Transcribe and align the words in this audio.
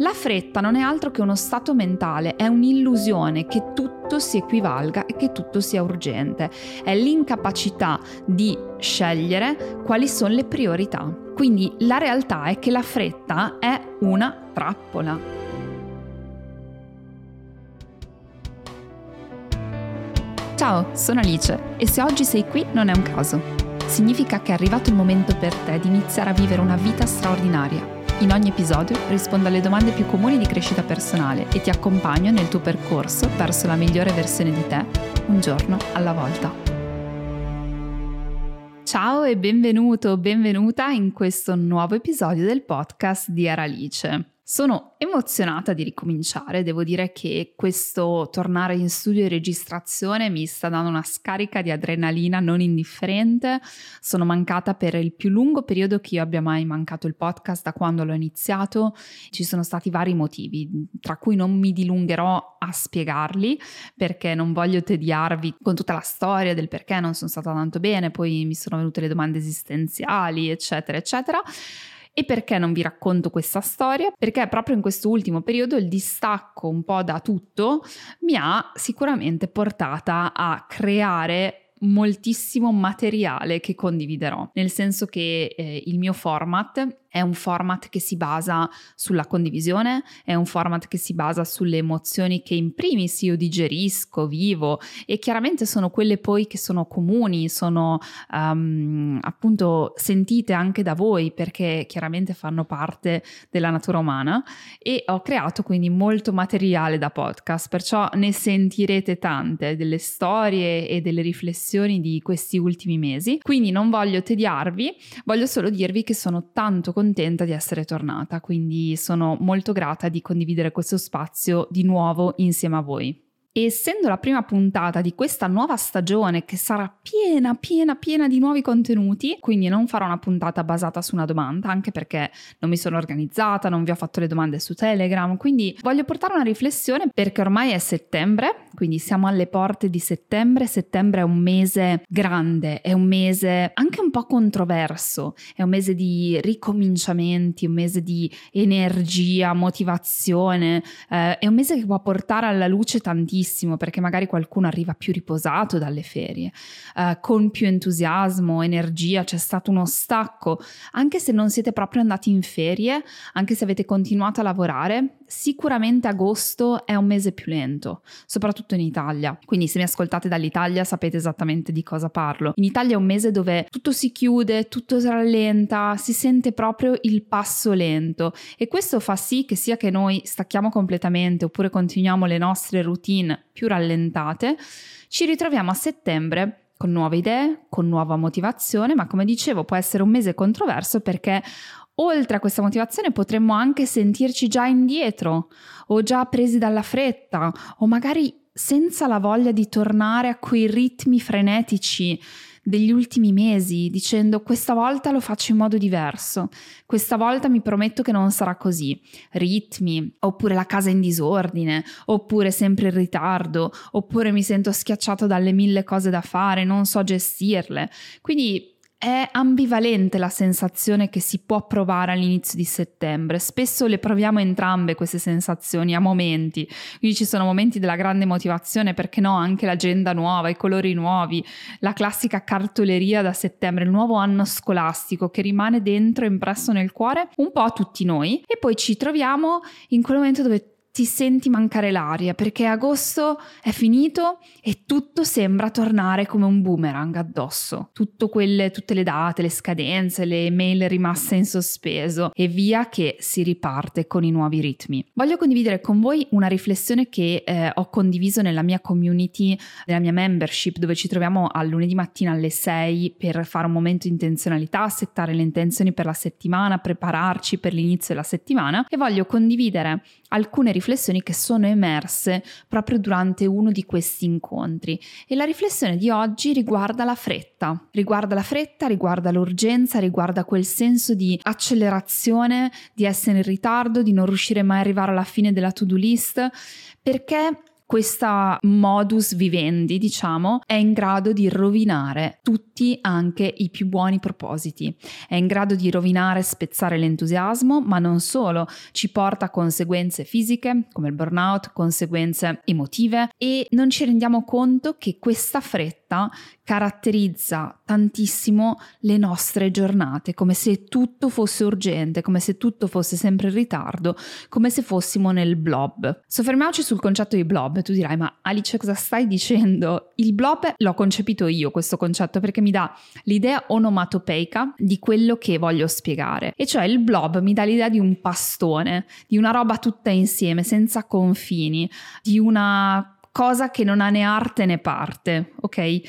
La 0.00 0.14
fretta 0.14 0.62
non 0.62 0.76
è 0.76 0.80
altro 0.80 1.10
che 1.10 1.20
uno 1.20 1.34
stato 1.34 1.74
mentale, 1.74 2.34
è 2.36 2.46
un'illusione 2.46 3.44
che 3.44 3.74
tutto 3.74 4.18
si 4.18 4.38
equivalga 4.38 5.04
e 5.04 5.14
che 5.14 5.30
tutto 5.30 5.60
sia 5.60 5.82
urgente. 5.82 6.50
È 6.82 6.94
l'incapacità 6.96 8.00
di 8.24 8.56
scegliere 8.78 9.82
quali 9.84 10.08
sono 10.08 10.32
le 10.32 10.44
priorità. 10.44 11.14
Quindi 11.34 11.70
la 11.80 11.98
realtà 11.98 12.44
è 12.44 12.58
che 12.58 12.70
la 12.70 12.80
fretta 12.80 13.58
è 13.58 13.78
una 14.00 14.48
trappola. 14.54 15.18
Ciao, 20.54 20.86
sono 20.94 21.20
Alice 21.20 21.76
e 21.76 21.86
se 21.86 22.00
oggi 22.00 22.24
sei 22.24 22.48
qui 22.48 22.64
non 22.72 22.88
è 22.88 22.96
un 22.96 23.02
caso. 23.02 23.38
Significa 23.84 24.40
che 24.40 24.52
è 24.52 24.54
arrivato 24.54 24.88
il 24.88 24.96
momento 24.96 25.36
per 25.36 25.54
te 25.54 25.78
di 25.78 25.88
iniziare 25.88 26.30
a 26.30 26.34
vivere 26.34 26.62
una 26.62 26.76
vita 26.76 27.04
straordinaria 27.04 27.98
in 28.20 28.32
ogni 28.32 28.50
episodio 28.50 28.98
rispondo 29.08 29.48
alle 29.48 29.62
domande 29.62 29.92
più 29.92 30.04
comuni 30.04 30.36
di 30.36 30.46
crescita 30.46 30.82
personale 30.82 31.46
e 31.52 31.60
ti 31.62 31.70
accompagno 31.70 32.30
nel 32.30 32.48
tuo 32.48 32.60
percorso 32.60 33.28
verso 33.36 33.66
la 33.66 33.76
migliore 33.76 34.12
versione 34.12 34.52
di 34.52 34.66
te, 34.66 34.84
un 35.26 35.40
giorno 35.40 35.78
alla 35.94 36.12
volta. 36.12 36.52
Ciao 38.84 39.22
e 39.24 39.36
benvenuto, 39.38 40.18
benvenuta 40.18 40.88
in 40.88 41.12
questo 41.12 41.54
nuovo 41.54 41.94
episodio 41.94 42.44
del 42.44 42.62
podcast 42.62 43.30
di 43.30 43.48
Aralice. 43.48 44.39
Sono 44.50 44.94
emozionata 44.98 45.74
di 45.74 45.84
ricominciare, 45.84 46.64
devo 46.64 46.82
dire 46.82 47.12
che 47.12 47.52
questo 47.54 48.28
tornare 48.32 48.74
in 48.74 48.90
studio 48.90 49.24
e 49.24 49.28
registrazione 49.28 50.28
mi 50.28 50.44
sta 50.46 50.68
dando 50.68 50.88
una 50.88 51.04
scarica 51.04 51.62
di 51.62 51.70
adrenalina 51.70 52.40
non 52.40 52.60
indifferente. 52.60 53.60
Sono 54.00 54.24
mancata 54.24 54.74
per 54.74 54.96
il 54.96 55.12
più 55.12 55.28
lungo 55.28 55.62
periodo 55.62 56.00
che 56.00 56.16
io 56.16 56.22
abbia 56.22 56.40
mai 56.40 56.64
mancato 56.64 57.06
il 57.06 57.14
podcast 57.14 57.62
da 57.62 57.72
quando 57.72 58.02
l'ho 58.02 58.12
iniziato. 58.12 58.96
Ci 59.30 59.44
sono 59.44 59.62
stati 59.62 59.88
vari 59.88 60.14
motivi, 60.14 60.68
tra 61.00 61.16
cui 61.16 61.36
non 61.36 61.56
mi 61.56 61.72
dilungherò 61.72 62.56
a 62.58 62.72
spiegarli 62.72 63.56
perché 63.94 64.34
non 64.34 64.52
voglio 64.52 64.82
tediarvi 64.82 65.58
con 65.62 65.76
tutta 65.76 65.92
la 65.92 66.00
storia 66.00 66.54
del 66.54 66.66
perché 66.66 66.98
non 66.98 67.14
sono 67.14 67.30
stata 67.30 67.52
tanto 67.52 67.78
bene, 67.78 68.10
poi 68.10 68.44
mi 68.46 68.54
sono 68.54 68.78
venute 68.78 69.00
le 69.00 69.06
domande 69.06 69.38
esistenziali, 69.38 70.50
eccetera, 70.50 70.98
eccetera. 70.98 71.40
E 72.12 72.24
perché 72.24 72.58
non 72.58 72.72
vi 72.72 72.82
racconto 72.82 73.30
questa 73.30 73.60
storia? 73.60 74.12
Perché 74.16 74.46
proprio 74.48 74.74
in 74.74 74.82
questo 74.82 75.08
ultimo 75.08 75.42
periodo 75.42 75.76
il 75.76 75.88
distacco 75.88 76.68
un 76.68 76.82
po' 76.82 77.02
da 77.02 77.20
tutto 77.20 77.82
mi 78.20 78.36
ha 78.36 78.72
sicuramente 78.74 79.48
portata 79.48 80.32
a 80.34 80.66
creare 80.68 81.74
moltissimo 81.80 82.72
materiale 82.72 83.60
che 83.60 83.74
condividerò, 83.74 84.50
nel 84.54 84.70
senso 84.70 85.06
che 85.06 85.54
eh, 85.56 85.82
il 85.86 85.98
mio 85.98 86.12
format 86.12 86.99
è 87.10 87.20
un 87.20 87.34
format 87.34 87.88
che 87.88 87.98
si 87.98 88.16
basa 88.16 88.70
sulla 88.94 89.26
condivisione, 89.26 90.04
è 90.24 90.34
un 90.34 90.46
format 90.46 90.86
che 90.86 90.96
si 90.96 91.12
basa 91.12 91.44
sulle 91.44 91.78
emozioni 91.78 92.42
che 92.42 92.54
in 92.54 92.72
primis 92.72 93.22
io 93.22 93.36
digerisco, 93.36 94.28
vivo 94.28 94.80
e 95.04 95.18
chiaramente 95.18 95.66
sono 95.66 95.90
quelle 95.90 96.18
poi 96.18 96.46
che 96.46 96.56
sono 96.56 96.86
comuni, 96.86 97.48
sono 97.48 97.98
um, 98.30 99.18
appunto 99.20 99.92
sentite 99.96 100.52
anche 100.52 100.84
da 100.84 100.94
voi 100.94 101.32
perché 101.32 101.84
chiaramente 101.88 102.32
fanno 102.32 102.64
parte 102.64 103.24
della 103.50 103.70
natura 103.70 103.98
umana 103.98 104.44
e 104.78 105.02
ho 105.06 105.20
creato 105.20 105.64
quindi 105.64 105.90
molto 105.90 106.32
materiale 106.32 106.96
da 106.96 107.10
podcast, 107.10 107.68
perciò 107.68 108.08
ne 108.14 108.32
sentirete 108.32 109.18
tante 109.18 109.74
delle 109.74 109.98
storie 109.98 110.88
e 110.88 111.00
delle 111.00 111.22
riflessioni 111.22 112.00
di 112.00 112.20
questi 112.22 112.56
ultimi 112.56 112.98
mesi. 112.98 113.38
Quindi 113.42 113.72
non 113.72 113.90
voglio 113.90 114.22
tediarvi, 114.22 114.94
voglio 115.24 115.46
solo 115.46 115.70
dirvi 115.70 116.04
che 116.04 116.14
sono 116.14 116.50
tanto 116.52 116.92
di 117.44 117.52
essere 117.52 117.84
tornata, 117.84 118.40
quindi 118.40 118.96
sono 118.96 119.36
molto 119.40 119.72
grata 119.72 120.08
di 120.08 120.20
condividere 120.20 120.72
questo 120.72 120.98
spazio 120.98 121.66
di 121.70 121.82
nuovo 121.82 122.34
insieme 122.36 122.76
a 122.76 122.80
voi. 122.80 123.29
E 123.52 123.64
essendo 123.64 124.06
la 124.06 124.16
prima 124.16 124.44
puntata 124.44 125.00
di 125.00 125.12
questa 125.12 125.48
nuova 125.48 125.74
stagione 125.74 126.44
che 126.44 126.56
sarà 126.56 126.88
piena, 127.02 127.56
piena, 127.56 127.96
piena 127.96 128.28
di 128.28 128.38
nuovi 128.38 128.62
contenuti, 128.62 129.38
quindi 129.40 129.66
non 129.66 129.88
farò 129.88 130.04
una 130.04 130.18
puntata 130.18 130.62
basata 130.62 131.02
su 131.02 131.16
una 131.16 131.24
domanda, 131.24 131.68
anche 131.68 131.90
perché 131.90 132.30
non 132.60 132.70
mi 132.70 132.76
sono 132.76 132.96
organizzata, 132.96 133.68
non 133.68 133.82
vi 133.82 133.90
ho 133.90 133.96
fatto 133.96 134.20
le 134.20 134.28
domande 134.28 134.60
su 134.60 134.74
Telegram, 134.74 135.36
quindi 135.36 135.76
voglio 135.82 136.04
portare 136.04 136.34
una 136.34 136.44
riflessione 136.44 137.08
perché 137.12 137.40
ormai 137.40 137.72
è 137.72 137.78
settembre, 137.78 138.66
quindi 138.72 139.00
siamo 139.00 139.26
alle 139.26 139.48
porte 139.48 139.90
di 139.90 139.98
settembre, 139.98 140.68
settembre 140.68 141.22
è 141.22 141.24
un 141.24 141.38
mese 141.38 142.04
grande, 142.08 142.80
è 142.82 142.92
un 142.92 143.02
mese 143.02 143.72
anche 143.74 144.00
un 144.00 144.12
po' 144.12 144.26
controverso, 144.26 145.34
è 145.56 145.62
un 145.64 145.70
mese 145.70 145.96
di 145.96 146.38
ricominciamenti, 146.40 147.66
un 147.66 147.72
mese 147.72 148.00
di 148.00 148.30
energia, 148.52 149.54
motivazione, 149.54 150.84
eh, 151.08 151.36
è 151.38 151.48
un 151.48 151.54
mese 151.54 151.76
che 151.76 151.84
può 151.84 152.00
portare 152.00 152.46
alla 152.46 152.68
luce 152.68 153.00
tantissimo 153.00 153.38
tantissimo 153.40 153.76
perché 153.76 154.00
magari 154.00 154.26
qualcuno 154.26 154.66
arriva 154.66 154.94
più 154.94 155.12
riposato 155.12 155.78
dalle 155.78 156.02
ferie, 156.02 156.52
uh, 156.96 157.18
con 157.20 157.50
più 157.50 157.66
entusiasmo, 157.66 158.62
energia, 158.62 159.24
c'è 159.24 159.38
stato 159.38 159.70
uno 159.70 159.86
stacco, 159.86 160.60
anche 160.92 161.18
se 161.18 161.32
non 161.32 161.50
siete 161.50 161.72
proprio 161.72 162.02
andati 162.02 162.30
in 162.30 162.42
ferie, 162.42 163.02
anche 163.32 163.54
se 163.54 163.64
avete 163.64 163.84
continuato 163.84 164.40
a 164.40 164.44
lavorare, 164.44 165.16
sicuramente 165.30 166.08
agosto 166.08 166.84
è 166.84 166.96
un 166.96 167.06
mese 167.06 167.30
più 167.30 167.52
lento, 167.52 168.02
soprattutto 168.26 168.74
in 168.74 168.80
Italia. 168.80 169.38
Quindi 169.44 169.68
se 169.68 169.78
mi 169.78 169.84
ascoltate 169.84 170.28
dall'Italia 170.28 170.82
sapete 170.82 171.16
esattamente 171.16 171.70
di 171.70 171.84
cosa 171.84 172.10
parlo. 172.10 172.52
In 172.56 172.64
Italia 172.64 172.94
è 172.94 172.98
un 172.98 173.04
mese 173.04 173.30
dove 173.30 173.66
tutto 173.70 173.92
si 173.92 174.10
chiude, 174.10 174.68
tutto 174.68 174.98
si 174.98 175.06
rallenta, 175.06 175.96
si 175.96 176.12
sente 176.12 176.52
proprio 176.52 176.98
il 177.02 177.22
passo 177.22 177.72
lento 177.72 178.32
e 178.58 178.66
questo 178.66 178.98
fa 178.98 179.14
sì 179.14 179.44
che 179.44 179.54
sia 179.54 179.76
che 179.76 179.90
noi 179.90 180.20
stacchiamo 180.24 180.68
completamente 180.68 181.44
oppure 181.44 181.70
continuiamo 181.70 182.26
le 182.26 182.38
nostre 182.38 182.82
routine 182.82 183.44
più 183.52 183.68
rallentate, 183.68 184.56
ci 185.08 185.26
ritroviamo 185.26 185.70
a 185.70 185.74
settembre 185.74 186.60
con 186.80 186.92
nuove 186.92 187.18
idee, 187.18 187.66
con 187.68 187.88
nuova 187.88 188.16
motivazione, 188.16 188.94
ma 188.94 189.06
come 189.06 189.26
dicevo 189.26 189.64
può 189.64 189.76
essere 189.76 190.02
un 190.02 190.08
mese 190.08 190.34
controverso 190.34 191.00
perché 191.00 191.42
oltre 192.00 192.36
a 192.36 192.40
questa 192.40 192.62
motivazione 192.62 193.12
potremmo 193.12 193.52
anche 193.52 193.86
sentirci 193.86 194.48
già 194.48 194.66
indietro 194.66 195.48
o 195.88 196.02
già 196.02 196.24
presi 196.24 196.58
dalla 196.58 196.82
fretta 196.82 197.52
o 197.78 197.86
magari 197.86 198.48
senza 198.52 199.06
la 199.06 199.18
voglia 199.18 199.52
di 199.52 199.68
tornare 199.68 200.28
a 200.28 200.36
quei 200.36 200.66
ritmi 200.66 201.20
frenetici 201.20 202.20
degli 202.62 202.90
ultimi 202.90 203.32
mesi 203.32 203.88
dicendo 203.90 204.42
questa 204.42 204.74
volta 204.74 205.10
lo 205.10 205.20
faccio 205.20 205.52
in 205.52 205.58
modo 205.58 205.78
diverso, 205.78 206.48
questa 206.84 207.16
volta 207.16 207.48
mi 207.48 207.62
prometto 207.62 208.02
che 208.02 208.12
non 208.12 208.30
sarà 208.30 208.56
così, 208.56 209.00
ritmi, 209.32 210.16
oppure 210.20 210.54
la 210.54 210.66
casa 210.66 210.90
in 210.90 211.00
disordine, 211.00 211.82
oppure 212.06 212.50
sempre 212.50 212.88
in 212.88 212.94
ritardo, 212.94 213.72
oppure 213.92 214.30
mi 214.30 214.42
sento 214.42 214.72
schiacciato 214.72 215.26
dalle 215.26 215.52
mille 215.52 215.84
cose 215.84 216.10
da 216.10 216.20
fare, 216.20 216.64
non 216.64 216.84
so 216.84 217.02
gestirle. 217.02 217.90
Quindi 218.20 218.69
è 219.00 219.26
ambivalente 219.32 220.18
la 220.18 220.28
sensazione 220.28 221.08
che 221.08 221.20
si 221.20 221.38
può 221.38 221.66
provare 221.66 222.12
all'inizio 222.12 222.58
di 222.58 222.66
settembre. 222.66 223.38
Spesso 223.38 223.86
le 223.86 223.96
proviamo 223.96 224.40
entrambe 224.40 224.94
queste 224.94 225.16
sensazioni 225.16 225.94
a 225.94 226.00
momenti. 226.00 226.68
Quindi 226.98 227.16
ci 227.16 227.24
sono 227.24 227.44
momenti 227.44 227.78
della 227.78 227.96
grande 227.96 228.26
motivazione, 228.26 228.92
perché 228.92 229.22
no, 229.22 229.34
anche 229.34 229.64
l'agenda 229.64 230.12
nuova, 230.12 230.50
i 230.50 230.56
colori 230.56 230.92
nuovi, 230.92 231.42
la 231.78 231.94
classica 231.94 232.44
cartoleria 232.44 233.22
da 233.22 233.32
settembre, 233.32 233.84
il 233.84 233.90
nuovo 233.90 234.16
anno 234.16 234.44
scolastico 234.44 235.30
che 235.30 235.40
rimane 235.40 235.80
dentro 235.80 236.26
impresso 236.26 236.70
nel 236.72 236.92
cuore 236.92 237.30
un 237.36 237.52
po' 237.52 237.62
a 237.62 237.70
tutti 237.70 238.04
noi. 238.04 238.42
E 238.46 238.58
poi 238.58 238.76
ci 238.76 238.98
troviamo 238.98 239.60
in 239.88 240.02
quel 240.02 240.18
momento 240.18 240.42
dove 240.42 240.74
ti 240.92 241.04
senti 241.04 241.48
mancare 241.48 241.90
l'aria 241.90 242.34
perché 242.34 242.66
agosto 242.66 243.38
è 243.62 243.70
finito 243.70 244.38
e 244.60 244.82
tutto 244.86 245.22
sembra 245.22 245.70
tornare 245.70 246.26
come 246.26 246.44
un 246.44 246.62
boomerang 246.62 247.14
addosso. 247.16 247.90
Quelle, 248.30 248.70
tutte 248.70 248.94
le 248.94 249.02
date, 249.02 249.42
le 249.42 249.50
scadenze, 249.50 250.24
le 250.24 250.50
mail 250.50 250.88
rimaste 250.88 251.34
in 251.34 251.44
sospeso 251.44 252.30
e 252.34 252.48
via 252.48 252.88
che 252.88 253.16
si 253.18 253.42
riparte 253.42 254.06
con 254.06 254.24
i 254.24 254.30
nuovi 254.30 254.60
ritmi. 254.60 255.04
Voglio 255.14 255.36
condividere 255.36 255.80
con 255.80 256.00
voi 256.00 256.26
una 256.30 256.46
riflessione 256.46 257.08
che 257.08 257.42
eh, 257.44 257.70
ho 257.74 257.88
condiviso 257.88 258.42
nella 258.42 258.62
mia 258.62 258.80
community, 258.80 259.56
nella 259.86 260.00
mia 260.00 260.12
membership 260.12 260.78
dove 260.78 260.94
ci 260.94 261.08
troviamo 261.08 261.46
al 261.46 261.68
lunedì 261.68 261.94
mattina 261.94 262.32
alle 262.32 262.50
6 262.50 263.16
per 263.18 263.44
fare 263.46 263.66
un 263.66 263.72
momento 263.72 264.06
di 264.06 264.12
intenzionalità, 264.12 264.88
settare 264.88 265.34
le 265.34 265.42
intenzioni 265.42 265.92
per 265.92 266.06
la 266.06 266.12
settimana, 266.12 266.78
prepararci 266.78 267.58
per 267.58 267.72
l'inizio 267.72 268.14
della 268.14 268.26
settimana 268.26 268.86
e 268.88 268.96
voglio 268.96 269.24
condividere 269.24 270.02
alcune 270.30 270.72
riflessioni 270.72 271.22
che 271.22 271.32
sono 271.32 271.66
emerse 271.66 272.42
proprio 272.68 272.98
durante 272.98 273.46
uno 273.46 273.70
di 273.70 273.84
questi 273.84 274.24
incontri. 274.24 275.00
E 275.26 275.34
la 275.34 275.44
riflessione 275.44 275.96
di 275.96 276.10
oggi 276.10 276.52
riguarda 276.52 277.04
la 277.04 277.14
fretta, 277.14 277.88
riguarda 277.92 278.34
la 278.34 278.42
fretta, 278.42 278.86
riguarda 278.86 279.30
l'urgenza, 279.30 279.98
riguarda 279.98 280.44
quel 280.44 280.64
senso 280.64 281.14
di 281.14 281.38
accelerazione, 281.42 282.70
di 282.94 283.04
essere 283.04 283.38
in 283.38 283.44
ritardo, 283.44 284.02
di 284.02 284.12
non 284.12 284.26
riuscire 284.26 284.62
mai 284.62 284.78
a 284.78 284.80
arrivare 284.80 285.12
alla 285.12 285.24
fine 285.24 285.52
della 285.52 285.72
to-do 285.72 285.96
list, 285.96 286.48
perché 287.02 287.62
questa 287.90 288.56
modus 288.62 289.34
vivendi, 289.34 289.98
diciamo, 289.98 290.60
è 290.64 290.74
in 290.74 290.92
grado 290.92 291.32
di 291.32 291.48
rovinare 291.48 292.38
tutti 292.40 292.96
anche 293.00 293.52
i 293.56 293.68
più 293.68 293.88
buoni 293.88 294.20
propositi. 294.20 294.96
È 295.26 295.34
in 295.34 295.48
grado 295.48 295.74
di 295.74 295.90
rovinare, 295.90 296.42
spezzare 296.42 296.96
l'entusiasmo, 296.96 297.80
ma 297.80 297.98
non 297.98 298.20
solo, 298.20 298.68
ci 298.92 299.10
porta 299.10 299.46
a 299.46 299.50
conseguenze 299.50 300.22
fisiche 300.22 300.84
come 300.92 301.08
il 301.08 301.14
burnout, 301.14 301.72
conseguenze 301.72 302.60
emotive 302.64 303.30
e 303.36 303.66
non 303.70 303.90
ci 303.90 304.04
rendiamo 304.04 304.44
conto 304.44 304.94
che 304.96 305.18
questa 305.18 305.60
fretta 305.60 306.30
caratterizza 306.70 307.80
tantissimo 307.84 308.78
le 309.00 309.16
nostre 309.16 309.72
giornate, 309.72 310.34
come 310.34 310.54
se 310.54 310.84
tutto 310.84 311.28
fosse 311.28 311.64
urgente, 311.64 312.22
come 312.22 312.38
se 312.38 312.58
tutto 312.58 312.86
fosse 312.86 313.16
sempre 313.16 313.48
in 313.48 313.54
ritardo, 313.54 314.14
come 314.48 314.70
se 314.70 314.80
fossimo 314.82 315.32
nel 315.32 315.56
blob. 315.56 316.20
Soffermiamoci 316.28 316.82
sul 316.82 317.00
concetto 317.00 317.34
di 317.34 317.44
blob. 317.44 317.82
Tu 317.82 317.92
dirai, 317.92 318.16
ma 318.16 318.38
Alice 318.42 318.78
cosa 318.78 318.94
stai 318.94 319.26
dicendo? 319.26 320.12
Il 320.14 320.32
blob 320.32 320.74
l'ho 320.76 320.94
concepito 320.94 321.48
io 321.48 321.72
questo 321.72 321.96
concetto 321.96 322.38
perché 322.38 322.60
mi 322.60 322.70
dà 322.70 322.96
l'idea 323.24 323.64
onomatopeica 323.66 324.74
di 324.76 325.00
quello 325.00 325.38
che 325.38 325.58
voglio 325.58 325.88
spiegare. 325.88 326.52
E 326.54 326.66
cioè 326.66 326.84
il 326.84 327.00
blob 327.00 327.40
mi 327.40 327.52
dà 327.52 327.64
l'idea 327.64 327.88
di 327.88 327.98
un 327.98 328.20
pastone, 328.20 329.06
di 329.26 329.36
una 329.36 329.50
roba 329.50 329.76
tutta 329.78 330.10
insieme, 330.10 330.62
senza 330.62 331.02
confini, 331.02 331.90
di 332.22 332.38
una 332.38 333.16
cosa 333.32 333.70
che 333.70 333.84
non 333.84 334.00
ha 334.00 334.10
né 334.10 334.22
arte 334.22 334.66
né 334.66 334.78
parte, 334.78 335.52
ok? 335.60 336.00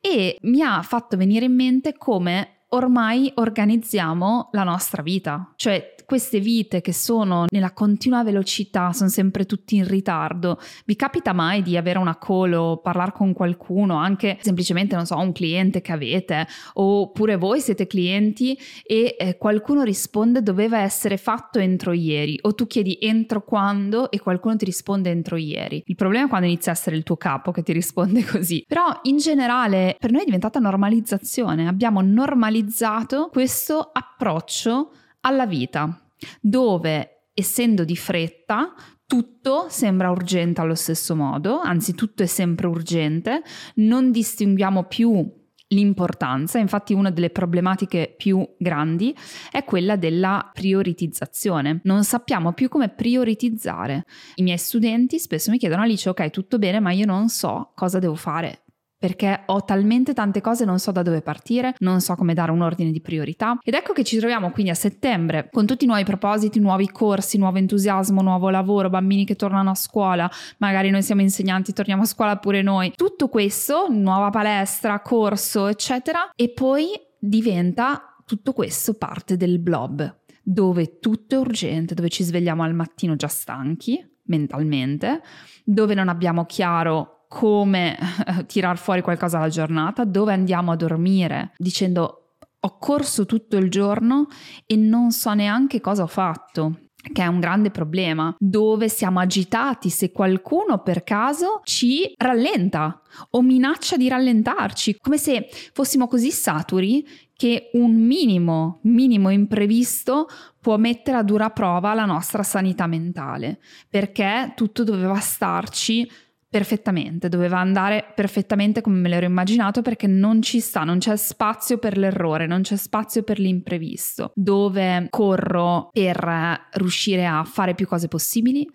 E 0.00 0.36
mi 0.40 0.62
ha 0.62 0.82
fatto 0.82 1.16
venire 1.16 1.44
in 1.44 1.54
mente 1.54 1.96
come 1.96 2.64
ormai 2.70 3.30
organizziamo 3.34 4.50
la 4.52 4.62
nostra 4.62 5.02
vita, 5.02 5.52
cioè 5.56 5.94
queste 6.10 6.40
vite 6.40 6.80
che 6.80 6.92
sono 6.92 7.44
nella 7.50 7.70
continua 7.70 8.24
velocità, 8.24 8.92
sono 8.92 9.08
sempre 9.08 9.46
tutti 9.46 9.76
in 9.76 9.86
ritardo. 9.86 10.58
Vi 10.84 10.96
capita 10.96 11.32
mai 11.32 11.62
di 11.62 11.76
avere 11.76 12.00
una 12.00 12.18
call 12.18 12.52
o 12.54 12.78
parlare 12.78 13.12
con 13.12 13.32
qualcuno, 13.32 13.94
anche 13.94 14.36
semplicemente, 14.40 14.96
non 14.96 15.06
so, 15.06 15.16
un 15.18 15.30
cliente 15.30 15.80
che 15.80 15.92
avete, 15.92 16.48
oppure 16.72 17.36
voi 17.36 17.60
siete 17.60 17.86
clienti 17.86 18.58
e 18.84 19.14
eh, 19.16 19.36
qualcuno 19.36 19.84
risponde 19.84 20.42
doveva 20.42 20.80
essere 20.80 21.16
fatto 21.16 21.60
entro 21.60 21.92
ieri, 21.92 22.36
o 22.42 22.56
tu 22.56 22.66
chiedi 22.66 22.98
entro 23.00 23.44
quando 23.44 24.10
e 24.10 24.18
qualcuno 24.18 24.56
ti 24.56 24.64
risponde 24.64 25.10
entro 25.10 25.36
ieri. 25.36 25.80
Il 25.86 25.94
problema 25.94 26.26
è 26.26 26.28
quando 26.28 26.48
inizia 26.48 26.72
a 26.72 26.74
essere 26.74 26.96
il 26.96 27.04
tuo 27.04 27.18
capo 27.18 27.52
che 27.52 27.62
ti 27.62 27.72
risponde 27.72 28.24
così. 28.26 28.64
Però 28.66 28.98
in 29.02 29.18
generale 29.18 29.94
per 29.96 30.10
noi 30.10 30.22
è 30.22 30.24
diventata 30.24 30.58
normalizzazione, 30.58 31.68
abbiamo 31.68 32.00
normalizzato 32.00 33.28
questo 33.30 33.90
approccio 33.92 34.90
alla 35.20 35.46
vita, 35.46 36.10
dove 36.40 37.26
essendo 37.34 37.84
di 37.84 37.96
fretta 37.96 38.74
tutto 39.06 39.66
sembra 39.68 40.10
urgente 40.10 40.60
allo 40.60 40.76
stesso 40.76 41.16
modo, 41.16 41.58
anzi 41.58 41.94
tutto 41.94 42.22
è 42.22 42.26
sempre 42.26 42.68
urgente, 42.68 43.42
non 43.76 44.12
distinguiamo 44.12 44.84
più 44.84 45.38
l'importanza, 45.72 46.58
infatti 46.58 46.94
una 46.94 47.10
delle 47.10 47.30
problematiche 47.30 48.14
più 48.16 48.46
grandi 48.58 49.14
è 49.50 49.64
quella 49.64 49.96
della 49.96 50.50
prioritizzazione. 50.52 51.80
Non 51.84 52.04
sappiamo 52.04 52.52
più 52.52 52.68
come 52.68 52.88
prioritizzare. 52.88 54.04
I 54.36 54.42
miei 54.42 54.58
studenti 54.58 55.18
spesso 55.18 55.50
mi 55.50 55.58
chiedono 55.58 55.82
Alice, 55.82 56.08
ok, 56.08 56.30
tutto 56.30 56.58
bene, 56.58 56.80
ma 56.80 56.92
io 56.92 57.06
non 57.06 57.28
so 57.28 57.72
cosa 57.74 57.98
devo 57.98 58.14
fare 58.14 58.62
perché 59.00 59.44
ho 59.46 59.64
talmente 59.64 60.12
tante 60.12 60.42
cose, 60.42 60.66
non 60.66 60.78
so 60.78 60.92
da 60.92 61.00
dove 61.00 61.22
partire, 61.22 61.74
non 61.78 62.02
so 62.02 62.14
come 62.16 62.34
dare 62.34 62.52
un 62.52 62.60
ordine 62.60 62.90
di 62.90 63.00
priorità. 63.00 63.58
Ed 63.62 63.72
ecco 63.72 63.94
che 63.94 64.04
ci 64.04 64.18
troviamo 64.18 64.50
quindi 64.50 64.70
a 64.70 64.74
settembre 64.74 65.48
con 65.50 65.64
tutti 65.64 65.84
i 65.84 65.86
nuovi 65.86 66.04
propositi, 66.04 66.60
nuovi 66.60 66.86
corsi, 66.90 67.38
nuovo 67.38 67.56
entusiasmo, 67.56 68.20
nuovo 68.20 68.50
lavoro, 68.50 68.90
bambini 68.90 69.24
che 69.24 69.36
tornano 69.36 69.70
a 69.70 69.74
scuola, 69.74 70.30
magari 70.58 70.90
noi 70.90 71.02
siamo 71.02 71.22
insegnanti, 71.22 71.72
torniamo 71.72 72.02
a 72.02 72.04
scuola 72.06 72.36
pure 72.36 72.60
noi. 72.60 72.92
Tutto 72.94 73.28
questo, 73.28 73.86
nuova 73.88 74.28
palestra, 74.28 75.00
corso, 75.00 75.68
eccetera, 75.68 76.32
e 76.36 76.50
poi 76.50 76.88
diventa 77.18 78.16
tutto 78.26 78.52
questo 78.52 78.94
parte 78.94 79.38
del 79.38 79.60
blob, 79.60 80.20
dove 80.42 80.98
tutto 80.98 81.36
è 81.36 81.38
urgente, 81.38 81.94
dove 81.94 82.10
ci 82.10 82.22
svegliamo 82.22 82.62
al 82.62 82.74
mattino 82.74 83.16
già 83.16 83.28
stanchi 83.28 84.06
mentalmente, 84.24 85.22
dove 85.64 85.94
non 85.94 86.08
abbiamo 86.08 86.44
chiaro 86.44 87.19
come 87.30 87.96
eh, 87.96 88.44
tirar 88.46 88.76
fuori 88.76 89.02
qualcosa 89.02 89.38
alla 89.38 89.48
giornata, 89.48 90.04
dove 90.04 90.32
andiamo 90.32 90.72
a 90.72 90.76
dormire 90.76 91.52
dicendo 91.58 92.16
ho 92.62 92.78
corso 92.78 93.24
tutto 93.24 93.56
il 93.56 93.70
giorno 93.70 94.26
e 94.66 94.74
non 94.74 95.12
so 95.12 95.32
neanche 95.32 95.80
cosa 95.80 96.02
ho 96.02 96.08
fatto 96.08 96.80
che 97.12 97.22
è 97.22 97.26
un 97.26 97.40
grande 97.40 97.70
problema, 97.70 98.34
dove 98.38 98.88
siamo 98.88 99.20
agitati 99.20 99.88
se 99.88 100.12
qualcuno 100.12 100.82
per 100.82 101.02
caso 101.02 101.60
ci 101.62 102.12
rallenta 102.16 103.00
o 103.30 103.40
minaccia 103.42 103.96
di 103.96 104.08
rallentarci, 104.08 104.98
come 105.00 105.16
se 105.16 105.48
fossimo 105.72 106.08
così 106.08 106.30
saturi 106.30 107.06
che 107.34 107.70
un 107.72 107.94
minimo, 107.94 108.80
minimo 108.82 109.30
imprevisto 109.30 110.26
può 110.60 110.76
mettere 110.76 111.16
a 111.16 111.22
dura 111.22 111.48
prova 111.48 111.94
la 111.94 112.04
nostra 112.04 112.42
sanità 112.42 112.86
mentale, 112.86 113.60
perché 113.88 114.52
tutto 114.54 114.84
doveva 114.84 115.18
starci 115.20 116.06
perfettamente, 116.50 117.28
doveva 117.28 117.60
andare 117.60 118.12
perfettamente 118.12 118.80
come 118.80 118.96
me 118.98 119.08
l'ero 119.08 119.24
immaginato 119.24 119.82
perché 119.82 120.08
non 120.08 120.42
ci 120.42 120.58
sta, 120.58 120.82
non 120.82 120.98
c'è 120.98 121.16
spazio 121.16 121.78
per 121.78 121.96
l'errore, 121.96 122.46
non 122.48 122.62
c'è 122.62 122.76
spazio 122.76 123.22
per 123.22 123.38
l'imprevisto, 123.38 124.32
dove 124.34 125.06
corro 125.10 125.90
per 125.92 126.68
riuscire 126.72 127.24
a 127.24 127.44
fare 127.44 127.76
più 127.76 127.86
cose 127.86 128.08
possibili, 128.08 128.68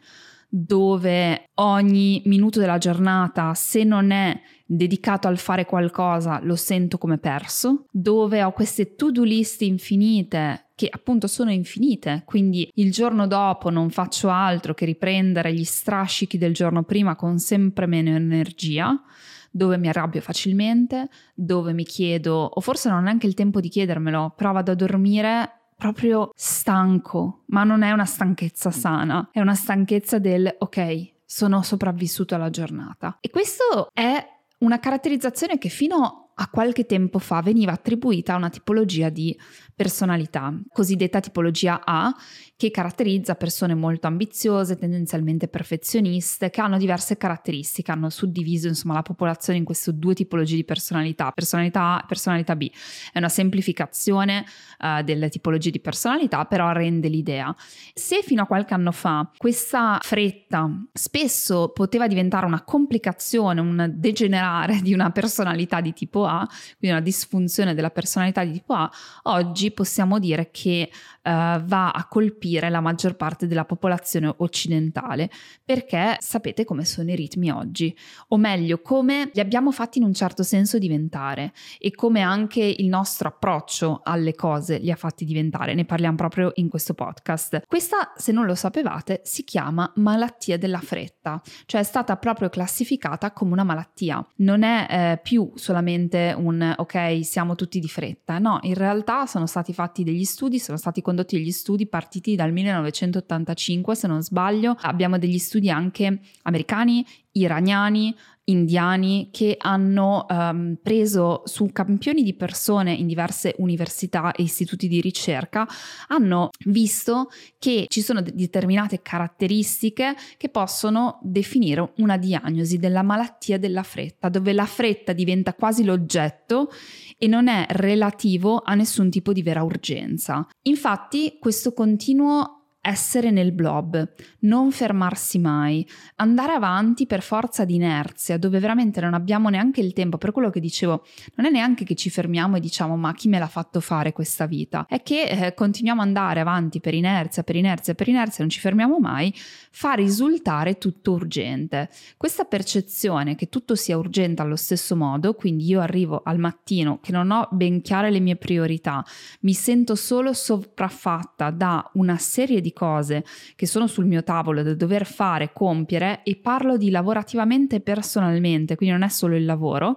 dove 0.47 1.49
ogni 1.55 2.21
minuto 2.25 2.61
della 2.61 2.77
giornata, 2.77 3.53
se 3.53 3.83
non 3.83 4.11
è 4.11 4.39
dedicato 4.65 5.27
al 5.27 5.37
fare 5.37 5.65
qualcosa, 5.65 6.39
lo 6.41 6.55
sento 6.55 6.97
come 6.97 7.17
perso, 7.17 7.87
dove 7.91 8.41
ho 8.41 8.53
queste 8.53 8.95
to-do 8.95 9.23
list 9.23 9.63
infinite 9.63 10.64
che 10.75 10.89
appunto 10.91 11.27
sono 11.27 11.51
infinite, 11.51 12.23
quindi 12.25 12.69
il 12.75 12.91
giorno 12.91 13.27
dopo 13.27 13.69
non 13.69 13.89
faccio 13.89 14.29
altro 14.29 14.73
che 14.73 14.85
riprendere 14.85 15.53
gli 15.53 15.63
strascichi 15.63 16.37
del 16.37 16.53
giorno 16.53 16.83
prima 16.83 17.15
con 17.15 17.39
sempre 17.39 17.85
meno 17.85 18.09
energia, 18.09 19.01
dove 19.49 19.77
mi 19.77 19.87
arrabbio 19.87 20.19
facilmente, 20.19 21.07
dove 21.33 21.71
mi 21.71 21.85
chiedo, 21.85 22.35
o 22.35 22.59
forse 22.59 22.89
non 22.89 22.97
ho 22.97 23.01
neanche 23.01 23.25
il 23.25 23.33
tempo 23.33 23.61
di 23.61 23.69
chiedermelo, 23.69 24.33
però 24.35 24.51
vado 24.51 24.71
a 24.71 24.75
dormire 24.75 25.49
proprio 25.77 26.31
stanco, 26.35 27.43
ma 27.47 27.63
non 27.63 27.81
è 27.81 27.91
una 27.91 28.05
stanchezza 28.05 28.69
sana, 28.71 29.29
è 29.31 29.39
una 29.39 29.55
stanchezza 29.55 30.19
del 30.19 30.53
ok, 30.57 31.13
sono 31.23 31.61
sopravvissuto 31.61 32.35
alla 32.35 32.49
giornata. 32.49 33.17
E 33.21 33.29
questo 33.29 33.89
è 33.93 34.25
una 34.59 34.79
caratterizzazione 34.79 35.57
che 35.57 35.69
fino 35.69 36.24
a 36.35 36.49
qualche 36.49 36.85
tempo 36.85 37.19
fa 37.19 37.41
veniva 37.41 37.71
attribuita 37.71 38.33
a 38.33 38.37
una 38.37 38.49
tipologia 38.49 39.09
di 39.09 39.37
personalità, 39.73 40.53
cosiddetta 40.71 41.19
tipologia 41.19 41.81
A, 41.85 42.13
che 42.57 42.71
caratterizza 42.71 43.35
persone 43.35 43.75
molto 43.75 44.07
ambiziose, 44.07 44.77
tendenzialmente 44.77 45.49
perfezioniste, 45.49 46.49
che 46.49 46.61
hanno 46.61 46.77
diverse 46.77 47.17
caratteristiche, 47.17 47.91
hanno 47.91 48.09
suddiviso 48.09 48.69
insomma 48.69 48.93
la 48.93 49.01
popolazione 49.01 49.59
in 49.59 49.65
queste 49.65 49.93
due 49.93 50.13
tipologie 50.13 50.55
di 50.55 50.63
personalità, 50.63 51.31
personalità 51.31 51.95
A 51.95 52.01
e 52.01 52.05
personalità 52.07 52.55
B. 52.55 52.71
È 53.11 53.17
una 53.17 53.27
semplificazione 53.27 54.45
uh, 54.79 55.03
delle 55.03 55.27
tipologie 55.27 55.69
di 55.69 55.81
personalità, 55.81 56.45
però 56.45 56.71
rende 56.71 57.09
l'idea. 57.09 57.53
Se 57.93 58.21
fino 58.23 58.43
a 58.43 58.45
qualche 58.45 58.73
anno 58.73 58.93
fa 58.93 59.29
questa 59.37 59.99
fretta 60.01 60.69
spesso 60.93 61.69
poteva 61.73 62.07
diventare 62.07 62.45
una 62.45 62.63
complicazione, 62.63 63.59
un 63.59 63.91
degenerare 63.95 64.79
di 64.79 64.93
una 64.93 65.11
personalità 65.11 65.81
di 65.81 65.91
tipo 65.91 66.25
A, 66.25 66.47
quindi 66.77 66.95
una 66.95 67.01
disfunzione 67.01 67.73
della 67.73 67.89
personalità 67.89 68.45
di 68.45 68.53
tipo 68.53 68.73
A, 68.75 68.89
oggi 69.23 69.71
possiamo 69.71 70.19
dire 70.19 70.51
che 70.51 70.89
uh, 70.89 71.19
va 71.21 71.91
a 71.91 72.07
colpire 72.07 72.43
colpire 72.45 72.69
la 72.69 72.79
maggior 72.79 73.15
parte 73.15 73.47
della 73.47 73.65
popolazione 73.65 74.31
occidentale, 74.37 75.29
perché 75.63 76.17
sapete 76.19 76.63
come 76.63 76.85
sono 76.85 77.09
i 77.09 77.15
ritmi 77.15 77.49
oggi, 77.49 77.95
o 78.29 78.37
meglio 78.37 78.81
come 78.81 79.31
li 79.33 79.39
abbiamo 79.39 79.71
fatti 79.71 79.97
in 79.97 80.03
un 80.03 80.13
certo 80.13 80.43
senso 80.43 80.77
diventare 80.77 81.53
e 81.79 81.91
come 81.91 82.21
anche 82.21 82.61
il 82.63 82.87
nostro 82.87 83.29
approccio 83.29 84.01
alle 84.03 84.35
cose 84.35 84.77
li 84.77 84.91
ha 84.91 84.95
fatti 84.95 85.25
diventare, 85.25 85.73
ne 85.73 85.85
parliamo 85.85 86.15
proprio 86.15 86.51
in 86.55 86.69
questo 86.69 86.93
podcast. 86.93 87.63
Questa, 87.65 88.13
se 88.15 88.31
non 88.31 88.45
lo 88.45 88.55
sapevate, 88.55 89.21
si 89.23 89.43
chiama 89.43 89.91
malattia 89.95 90.57
della 90.57 90.79
fretta, 90.79 91.41
cioè 91.65 91.81
è 91.81 91.83
stata 91.83 92.15
proprio 92.17 92.49
classificata 92.49 93.31
come 93.31 93.53
una 93.53 93.63
malattia. 93.63 94.25
Non 94.37 94.63
è 94.63 94.87
eh, 94.89 95.19
più 95.21 95.51
solamente 95.55 96.35
un 96.37 96.73
ok, 96.77 97.23
siamo 97.23 97.55
tutti 97.55 97.79
di 97.79 97.87
fretta, 97.87 98.37
no, 98.37 98.59
in 98.61 98.75
realtà 98.75 99.25
sono 99.25 99.47
stati 99.47 99.73
fatti 99.73 100.03
degli 100.03 100.25
studi, 100.25 100.59
sono 100.59 100.77
stati 100.77 101.01
condotti 101.01 101.37
degli 101.37 101.51
studi 101.51 101.87
partiti 101.87 102.34
dal 102.35 102.51
1985 102.51 103.95
se 103.95 104.07
non 104.07 104.21
sbaglio, 104.21 104.75
abbiamo 104.81 105.17
degli 105.17 105.37
studi 105.37 105.69
anche 105.69 106.19
americani, 106.43 107.05
iraniani, 107.33 108.15
indiani 108.45 109.29
che 109.31 109.55
hanno 109.59 110.25
um, 110.29 110.77
preso 110.81 111.41
su 111.45 111.69
campioni 111.71 112.23
di 112.23 112.35
persone 112.35 112.93
in 112.93 113.07
diverse 113.07 113.55
università 113.57 114.31
e 114.33 114.43
istituti 114.43 114.87
di 114.87 115.01
ricerca, 115.01 115.67
hanno 116.07 116.49
visto 116.65 117.29
che 117.57 117.85
ci 117.87 118.01
sono 118.01 118.21
determinate 118.21 119.01
caratteristiche 119.01 120.15
che 120.37 120.49
possono 120.49 121.19
definire 121.23 121.93
una 121.97 122.17
diagnosi 122.17 122.77
della 122.77 123.01
malattia 123.01 123.57
della 123.57 123.83
fretta, 123.83 124.29
dove 124.29 124.53
la 124.53 124.65
fretta 124.65 125.13
diventa 125.13 125.53
quasi 125.53 125.83
l'oggetto 125.83 126.69
e 127.17 127.27
non 127.27 127.47
è 127.47 127.65
relativo 127.69 128.61
a 128.63 128.75
nessun 128.75 129.09
tipo 129.09 129.33
di 129.33 129.41
vera 129.41 129.63
urgenza. 129.63 130.47
Infatti 130.63 131.37
questo 131.39 131.73
continuo 131.73 132.64
essere 132.85 133.31
nel 133.31 133.51
blob, 133.51 134.07
non 134.41 134.71
fermarsi 134.71 135.39
mai, 135.39 135.87
andare 136.17 136.53
avanti 136.53 137.07
per 137.07 137.23
forza 137.23 137.65
di 137.65 137.75
inerzia, 137.75 138.37
dove 138.37 138.59
veramente 138.59 139.01
non 139.01 139.15
abbiamo 139.15 139.49
neanche 139.49 139.81
il 139.81 139.91
tempo, 139.93 140.19
per 140.19 140.31
quello 140.31 140.51
che 140.51 140.59
dicevo, 140.59 141.03
non 141.35 141.47
è 141.47 141.49
neanche 141.49 141.83
che 141.83 141.95
ci 141.95 142.11
fermiamo 142.11 142.57
e 142.57 142.59
diciamo 142.59 142.95
ma 142.95 143.11
chi 143.13 143.27
me 143.27 143.39
l'ha 143.39 143.47
fatto 143.47 143.79
fare 143.79 144.13
questa 144.13 144.45
vita, 144.45 144.85
è 144.87 145.01
che 145.01 145.23
eh, 145.23 145.53
continuiamo 145.55 146.01
ad 146.01 146.07
andare 146.07 146.39
avanti 146.39 146.79
per 146.79 146.93
inerzia, 146.93 147.41
per 147.41 147.55
inerzia, 147.55 147.95
per 147.95 148.07
inerzia, 148.07 148.37
non 148.39 148.49
ci 148.49 148.59
fermiamo 148.59 148.99
mai, 148.99 149.33
fa 149.35 149.93
risultare 149.93 150.77
tutto 150.77 151.13
urgente. 151.13 151.89
Questa 152.17 152.43
percezione 152.43 153.35
che 153.35 153.49
tutto 153.49 153.73
sia 153.73 153.97
urgente 153.97 154.43
allo 154.43 154.55
stesso 154.55 154.95
modo, 154.95 155.33
quindi 155.33 155.65
io 155.65 155.79
arrivo 155.79 156.21
al 156.23 156.37
mattino 156.37 156.99
che 157.01 157.11
non 157.11 157.31
ho 157.31 157.47
ben 157.51 157.81
chiare 157.81 158.11
le 158.11 158.19
mie 158.19 158.35
priorità, 158.35 159.03
mi 159.41 159.53
sento 159.53 159.95
solo 159.95 160.33
sopraffatta 160.33 161.49
da 161.49 161.89
una 161.93 162.17
serie 162.17 162.61
di 162.61 162.73
cose 162.75 163.25
che 163.55 163.65
sono 163.65 163.87
sul 163.87 164.05
mio 164.05 164.23
tavolo 164.23 164.61
da 164.61 164.75
dover 164.75 165.07
fare, 165.07 165.51
compiere 165.51 166.21
e 166.23 166.35
parlo 166.35 166.77
di 166.77 166.91
lavorativamente 166.91 167.79
personalmente, 167.79 168.75
quindi 168.75 168.95
non 168.95 169.03
è 169.03 169.09
solo 169.09 169.35
il 169.35 169.45
lavoro, 169.45 169.95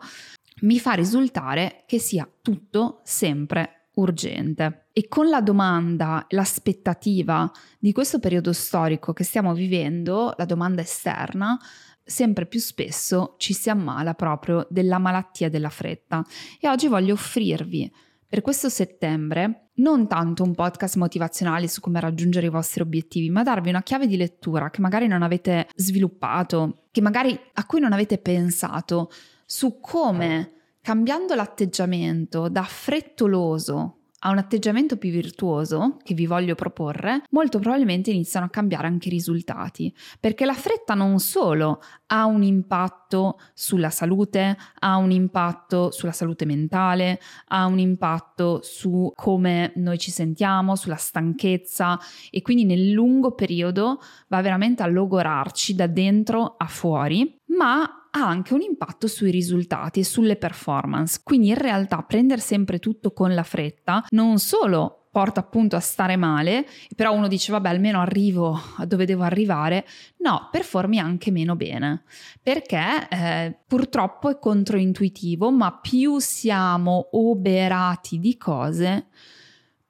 mi 0.60 0.78
fa 0.78 0.92
risultare 0.92 1.84
che 1.86 1.98
sia 1.98 2.26
tutto 2.40 3.00
sempre 3.04 3.90
urgente. 3.94 4.86
E 4.92 5.08
con 5.08 5.28
la 5.28 5.40
domanda, 5.40 6.24
l'aspettativa 6.30 7.50
di 7.78 7.92
questo 7.92 8.18
periodo 8.18 8.52
storico 8.52 9.12
che 9.12 9.24
stiamo 9.24 9.52
vivendo, 9.54 10.34
la 10.36 10.44
domanda 10.44 10.80
esterna, 10.80 11.58
sempre 12.02 12.46
più 12.46 12.58
spesso 12.58 13.34
ci 13.38 13.52
si 13.52 13.68
ammala 13.68 14.14
proprio 14.14 14.66
della 14.70 14.98
malattia 14.98 15.50
della 15.50 15.68
fretta. 15.68 16.24
E 16.60 16.68
oggi 16.68 16.88
voglio 16.88 17.12
offrirvi 17.12 17.92
per 18.26 18.40
questo 18.40 18.68
settembre 18.68 19.67
non 19.78 20.06
tanto 20.06 20.42
un 20.42 20.54
podcast 20.54 20.96
motivazionale 20.96 21.68
su 21.68 21.80
come 21.80 22.00
raggiungere 22.00 22.46
i 22.46 22.50
vostri 22.50 22.82
obiettivi, 22.82 23.30
ma 23.30 23.42
darvi 23.42 23.68
una 23.68 23.82
chiave 23.82 24.06
di 24.06 24.16
lettura 24.16 24.70
che 24.70 24.80
magari 24.80 25.06
non 25.06 25.22
avete 25.22 25.68
sviluppato, 25.74 26.84
che 26.90 27.00
magari 27.00 27.38
a 27.54 27.66
cui 27.66 27.80
non 27.80 27.92
avete 27.92 28.18
pensato, 28.18 29.10
su 29.44 29.80
come 29.80 30.52
cambiando 30.80 31.34
l'atteggiamento 31.34 32.48
da 32.48 32.62
frettoloso 32.62 33.97
a 34.20 34.30
un 34.30 34.38
atteggiamento 34.38 34.96
più 34.96 35.10
virtuoso 35.10 35.98
che 36.02 36.14
vi 36.14 36.26
voglio 36.26 36.54
proporre, 36.54 37.22
molto 37.30 37.58
probabilmente 37.58 38.10
iniziano 38.10 38.46
a 38.46 38.50
cambiare 38.50 38.86
anche 38.86 39.08
i 39.08 39.12
risultati, 39.12 39.94
perché 40.18 40.44
la 40.44 40.54
fretta 40.54 40.94
non 40.94 41.20
solo 41.20 41.80
ha 42.06 42.24
un 42.26 42.42
impatto 42.42 43.38
sulla 43.54 43.90
salute, 43.90 44.56
ha 44.80 44.96
un 44.96 45.10
impatto 45.10 45.90
sulla 45.90 46.12
salute 46.12 46.44
mentale, 46.44 47.20
ha 47.48 47.66
un 47.66 47.78
impatto 47.78 48.60
su 48.62 49.12
come 49.14 49.72
noi 49.76 49.98
ci 49.98 50.10
sentiamo, 50.10 50.74
sulla 50.74 50.96
stanchezza 50.96 51.98
e 52.30 52.42
quindi 52.42 52.64
nel 52.64 52.90
lungo 52.90 53.32
periodo 53.32 54.00
va 54.28 54.40
veramente 54.40 54.82
a 54.82 54.86
logorarci 54.86 55.74
da 55.74 55.86
dentro 55.86 56.54
a 56.56 56.66
fuori, 56.66 57.40
ma 57.46 57.97
ha 58.10 58.26
anche 58.26 58.54
un 58.54 58.60
impatto 58.60 59.06
sui 59.06 59.30
risultati 59.30 60.00
e 60.00 60.04
sulle 60.04 60.36
performance. 60.36 61.20
Quindi 61.22 61.48
in 61.48 61.56
realtà 61.56 62.02
prendere 62.02 62.40
sempre 62.40 62.78
tutto 62.78 63.12
con 63.12 63.34
la 63.34 63.42
fretta 63.42 64.04
non 64.10 64.38
solo 64.38 64.98
porta 65.10 65.40
appunto 65.40 65.74
a 65.74 65.80
stare 65.80 66.16
male, 66.16 66.66
però 66.94 67.12
uno 67.12 67.28
dice 67.28 67.50
vabbè 67.50 67.68
almeno 67.68 68.00
arrivo 68.00 68.60
a 68.76 68.86
dove 68.86 69.04
devo 69.04 69.24
arrivare, 69.24 69.84
no, 70.18 70.48
performi 70.50 70.98
anche 70.98 71.30
meno 71.30 71.56
bene, 71.56 72.04
perché 72.40 73.08
eh, 73.10 73.58
purtroppo 73.66 74.28
è 74.28 74.38
controintuitivo, 74.38 75.50
ma 75.50 75.72
più 75.72 76.18
siamo 76.18 77.08
oberati 77.12 78.20
di 78.20 78.36
cose, 78.36 79.06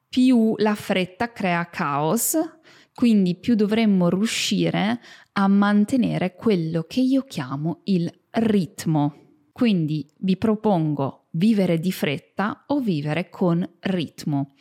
più 0.08 0.54
la 0.56 0.74
fretta 0.74 1.30
crea 1.32 1.68
caos, 1.68 2.34
quindi 2.98 3.36
più 3.36 3.54
dovremmo 3.54 4.08
riuscire 4.08 4.98
a 5.34 5.46
mantenere 5.46 6.34
quello 6.34 6.82
che 6.82 6.98
io 7.00 7.22
chiamo 7.22 7.82
il 7.84 8.12
ritmo. 8.30 9.14
Quindi 9.52 10.04
vi 10.18 10.36
propongo 10.36 11.26
vivere 11.30 11.78
di 11.78 11.92
fretta 11.92 12.64
o 12.66 12.80
vivere 12.80 13.30
con 13.30 13.64
ritmo. 13.82 14.54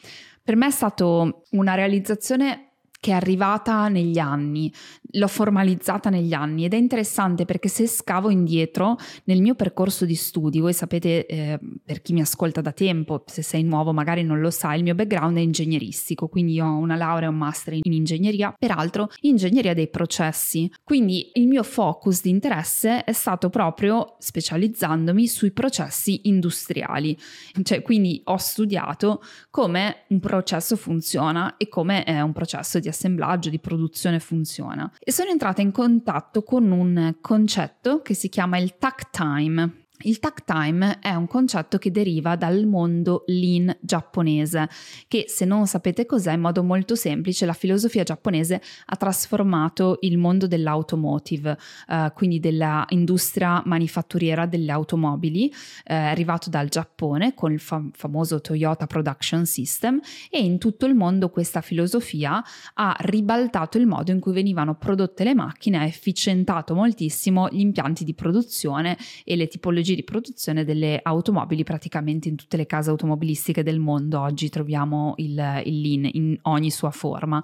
Per 0.44 0.56
me 0.56 0.68
è 0.68 0.70
stata 0.70 1.04
una 1.50 1.74
realizzazione 1.74 2.67
che 3.00 3.12
è 3.12 3.14
arrivata 3.14 3.88
negli 3.88 4.18
anni, 4.18 4.72
l'ho 5.12 5.28
formalizzata 5.28 6.10
negli 6.10 6.34
anni 6.34 6.66
ed 6.66 6.74
è 6.74 6.78
interessante 6.78 7.46
perché 7.46 7.70
se 7.70 7.88
scavo 7.88 8.30
indietro 8.30 8.98
nel 9.26 9.42
mio 9.42 9.56
percorso 9.56 10.06
di 10.06 10.16
studi, 10.16 10.60
voi 10.60 10.74
sapete 10.74 11.26
eh, 11.26 11.60
per 11.86 12.02
chi 12.02 12.14
mi 12.14 12.22
ascolta 12.22 12.62
da 12.62 12.72
tempo, 12.72 13.24
se 13.28 13.42
sei 13.42 13.64
nuovo 13.64 13.94
magari 13.94 14.24
non 14.24 14.40
lo 14.40 14.50
sai, 14.50 14.78
il 14.78 14.84
mio 14.84 14.96
background 14.96 15.38
è 15.38 15.42
ingegneristico, 15.42 16.28
quindi 16.28 16.60
ho 16.60 16.76
una 16.76 16.96
laurea 16.96 17.28
e 17.28 17.32
un 17.32 17.38
master 17.38 17.74
in 17.74 17.94
ingegneria, 17.94 18.54
peraltro 18.58 19.10
ingegneria 19.22 19.74
dei 19.74 19.90
processi, 19.90 20.72
quindi 20.84 21.32
il 21.36 21.48
mio 21.48 21.64
focus 21.64 22.22
di 22.22 22.30
interesse 22.30 23.04
è 23.04 23.14
stato 23.14 23.50
proprio 23.50 24.16
specializzandomi 24.20 25.28
sui 25.28 25.52
processi 25.52 26.22
industriali, 26.24 27.18
cioè 27.62 27.82
quindi 27.82 28.22
ho 28.26 28.38
studiato 28.38 29.22
come 29.50 30.04
un 30.10 30.20
processo 30.20 30.76
funziona 30.76 31.58
e 31.58 31.70
come 31.70 32.04
è 32.04 32.20
un 32.22 32.34
processo 32.34 32.80
di 32.80 32.87
assemblaggio, 32.90 33.50
di 33.50 33.60
produzione 33.60 34.20
funziona 34.20 34.92
e 35.00 35.12
sono 35.12 35.30
entrata 35.30 35.62
in 35.62 35.72
contatto 35.72 36.44
con 36.44 36.72
un 36.72 37.16
concetto 37.22 38.02
che 38.02 38.14
si 38.14 38.30
chiama 38.30 38.58
il 38.58 38.78
tack 38.78 39.10
time. 39.10 39.87
Il 40.02 40.20
tack 40.20 40.44
time 40.44 41.00
è 41.00 41.16
un 41.16 41.26
concetto 41.26 41.80
che 41.80 41.90
deriva 41.90 42.36
dal 42.36 42.68
mondo 42.68 43.24
lean 43.26 43.76
giapponese, 43.82 44.70
che 45.08 45.26
se 45.28 45.44
non 45.44 45.66
sapete 45.66 46.06
cos'è, 46.06 46.34
in 46.34 46.42
modo 46.42 46.62
molto 46.62 46.94
semplice, 46.94 47.48
la 47.48 47.54
filosofia 47.54 48.04
giapponese 48.04 48.62
ha 48.86 48.96
trasformato 48.96 49.98
il 50.02 50.20
mondo 50.20 50.46
dell'automotive, 50.46 51.58
eh, 51.90 52.12
quindi 52.14 52.40
dell'industria 52.40 53.64
manifatturiera 53.66 54.46
delle 54.46 54.72
automobili, 54.72 55.52
eh, 55.84 55.96
arrivato 55.96 56.52
dal 56.52 56.70
Giappone 56.70 57.34
con 57.34 57.52
il 57.52 57.60
fam- 57.60 57.90
famoso 57.92 58.40
Toyota 58.40 58.86
Production 58.86 59.48
System 59.48 60.00
e 60.30 60.40
in 60.44 60.60
tutto 60.60 60.86
il 60.86 60.94
mondo 60.94 61.32
questa 61.32 61.62
filosofia 61.62 62.44
ha 62.76 62.96
ribaltato 63.00 63.80
il 63.80 63.88
modo 63.88 64.12
in 64.12 64.20
cui 64.20 64.34
venivano 64.34 64.76
prodotte 64.76 65.24
le 65.24 65.34
macchine, 65.34 65.80
ha 65.80 65.86
efficientato 65.86 66.76
moltissimo 66.76 67.50
gli 67.50 67.62
impianti 67.62 68.04
di 68.04 68.14
produzione 68.14 68.96
e 69.24 69.36
le 69.36 69.48
tipologie 69.48 69.86
tecnologie 69.88 69.96
di 69.96 70.04
produzione 70.04 70.66
delle 70.66 71.00
automobili 71.02 71.64
praticamente 71.64 72.28
in 72.28 72.36
tutte 72.36 72.58
le 72.58 72.66
case 72.66 72.90
automobilistiche 72.90 73.64
del 73.64 73.80
mondo. 73.80 74.20
Oggi 74.20 74.50
troviamo 74.50 75.14
il, 75.18 75.62
il 75.66 75.82
lean 75.82 76.10
in 76.12 76.38
ogni 76.44 76.72
sua 76.72 76.92
forma. 76.92 77.44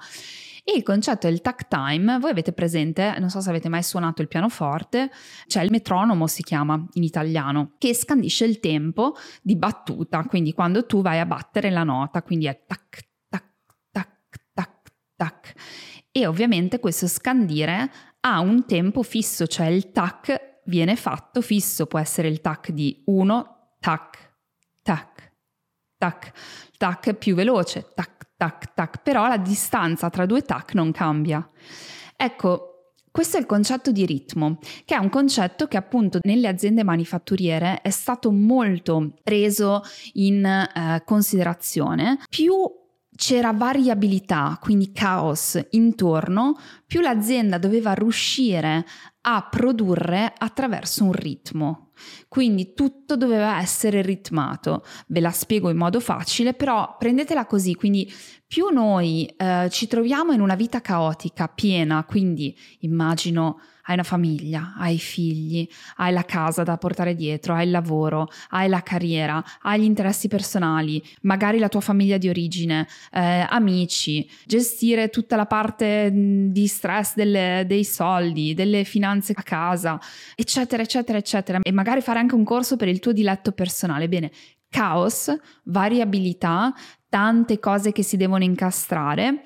E 0.66 0.78
il 0.78 0.84
concetto 0.84 1.28
del 1.28 1.42
tack 1.42 1.68
time, 1.68 2.20
voi 2.20 2.32
avete 2.32 2.54
presente, 2.54 3.16
non 3.20 3.30
so 3.30 3.42
se 3.42 3.50
avete 3.50 3.68
mai 3.68 3.84
suonato 3.84 4.22
il 4.22 4.30
pianoforte, 4.30 5.12
c'è 5.46 5.62
il 5.62 5.70
metronomo 5.72 6.26
si 6.26 6.42
chiama 6.42 6.82
in 6.94 7.04
italiano, 7.04 7.74
che 7.78 7.94
scandisce 7.94 8.46
il 8.46 8.62
tempo 8.62 9.14
di 9.42 9.58
battuta, 9.58 10.24
quindi 10.24 10.54
quando 10.54 10.86
tu 10.86 11.02
vai 11.02 11.20
a 11.20 11.26
battere 11.26 11.70
la 11.70 11.84
nota, 11.84 12.24
quindi 12.24 12.46
è 12.46 12.64
tac, 12.66 13.10
tac, 13.28 13.44
tac, 13.92 14.40
tac, 14.54 14.94
tac. 15.18 15.54
E 16.10 16.26
ovviamente 16.28 16.80
questo 16.80 17.08
scandire 17.08 17.92
ha 18.22 18.40
un 18.40 18.66
tempo 18.66 19.04
fisso, 19.04 19.48
cioè 19.48 19.66
il 19.66 19.92
tac 19.92 20.53
viene 20.66 20.96
fatto 20.96 21.42
fisso, 21.42 21.86
può 21.86 22.00
essere 22.00 22.28
il 22.28 22.42
tac 22.42 22.72
di 22.72 23.02
1, 23.06 23.76
tac, 23.80 24.36
tac, 24.82 25.32
tac, 25.98 26.32
tac 26.78 27.14
più 27.14 27.36
veloce, 27.36 27.92
tac, 27.94 28.30
tac, 28.38 28.74
tac, 28.74 29.02
però 29.02 29.28
la 29.28 29.38
distanza 29.38 30.10
tra 30.10 30.26
due 30.26 30.42
tac 30.42 30.74
non 30.74 30.92
cambia. 30.92 31.48
Ecco, 32.16 32.74
questo 33.14 33.38
è 33.38 33.40
il 33.40 33.46
concetto 33.46 33.92
di 33.92 34.08
ritmo, 34.08 34.58
che 34.86 34.96
è 34.96 34.98
un 34.98 35.10
concetto 35.10 35.68
che 35.68 35.78
appunto 35.78 36.18
nelle 36.24 36.48
aziende 36.48 36.84
manifatturiere 36.84 37.82
è 37.82 37.92
stato 37.92 38.32
molto 38.32 39.14
preso 39.22 39.84
in 40.14 40.44
eh, 40.44 41.04
considerazione, 41.06 42.18
più 42.28 42.56
c'era 43.16 43.54
variabilità, 43.54 44.58
quindi 44.60 44.92
caos 44.92 45.60
intorno, 45.72 46.58
più 46.88 47.02
l'azienda 47.02 47.60
doveva 47.60 47.94
riuscire 47.94 48.84
a 49.26 49.48
produrre 49.50 50.34
attraverso 50.38 51.04
un 51.04 51.14
ritmo. 51.14 51.92
Quindi 52.28 52.74
tutto 52.74 53.16
doveva 53.16 53.60
essere 53.60 54.02
ritmato. 54.02 54.84
Ve 55.08 55.20
la 55.20 55.32
spiego 55.32 55.70
in 55.70 55.78
modo 55.78 56.00
facile, 56.00 56.54
però 56.54 56.96
prendetela 56.98 57.46
così, 57.46 57.76
quindi 57.76 58.12
più 58.46 58.68
noi 58.70 59.26
eh, 59.26 59.68
ci 59.72 59.88
troviamo 59.88 60.32
in 60.34 60.42
una 60.42 60.56
vita 60.56 60.82
caotica, 60.82 61.48
piena, 61.48 62.04
quindi 62.04 62.56
immagino 62.80 63.60
hai 63.86 63.96
una 63.96 64.04
famiglia, 64.04 64.76
hai 64.78 64.98
figli, 64.98 65.68
hai 65.98 66.14
la 66.14 66.24
casa 66.24 66.64
da 66.64 66.78
portare 66.78 67.16
dietro, 67.16 67.54
hai 67.54 67.66
il 67.66 67.72
lavoro, 67.72 68.30
hai 68.50 68.70
la 68.70 68.82
carriera, 68.82 69.44
hai 69.62 69.82
gli 69.82 69.86
interessi 69.86 70.28
personali, 70.28 71.04
magari 71.22 71.60
la 71.60 71.68
tua 71.68 71.82
famiglia 71.82 72.18
di 72.18 72.30
origine, 72.30 72.88
eh, 73.12 73.46
amici, 73.50 74.30
gestire 74.46 75.10
tutta 75.10 75.36
la 75.36 75.46
parte 75.48 76.12
di 76.14 76.68
stress 76.68 77.16
delle, 77.16 77.66
dei 77.68 77.84
soldi, 77.84 78.54
delle 78.54 78.84
finanze 78.84 79.13
a 79.40 79.44
casa, 79.44 80.00
eccetera, 80.36 80.82
eccetera, 80.82 81.18
eccetera. 81.18 81.60
E 81.62 81.72
magari 81.72 82.02
fare 82.02 82.20
anche 82.20 82.36
un 82.36 82.44
corso 82.44 82.76
per 82.76 82.88
il 82.88 83.00
tuo 83.00 83.12
diletto 83.12 83.52
personale. 83.52 84.08
Bene, 84.08 84.32
caos, 84.70 85.36
variabilità, 85.66 86.74
tante 87.08 87.60
cose 87.60 87.92
che 87.92 88.04
si 88.04 88.18
devono 88.18 88.44
incastrare 88.44 89.44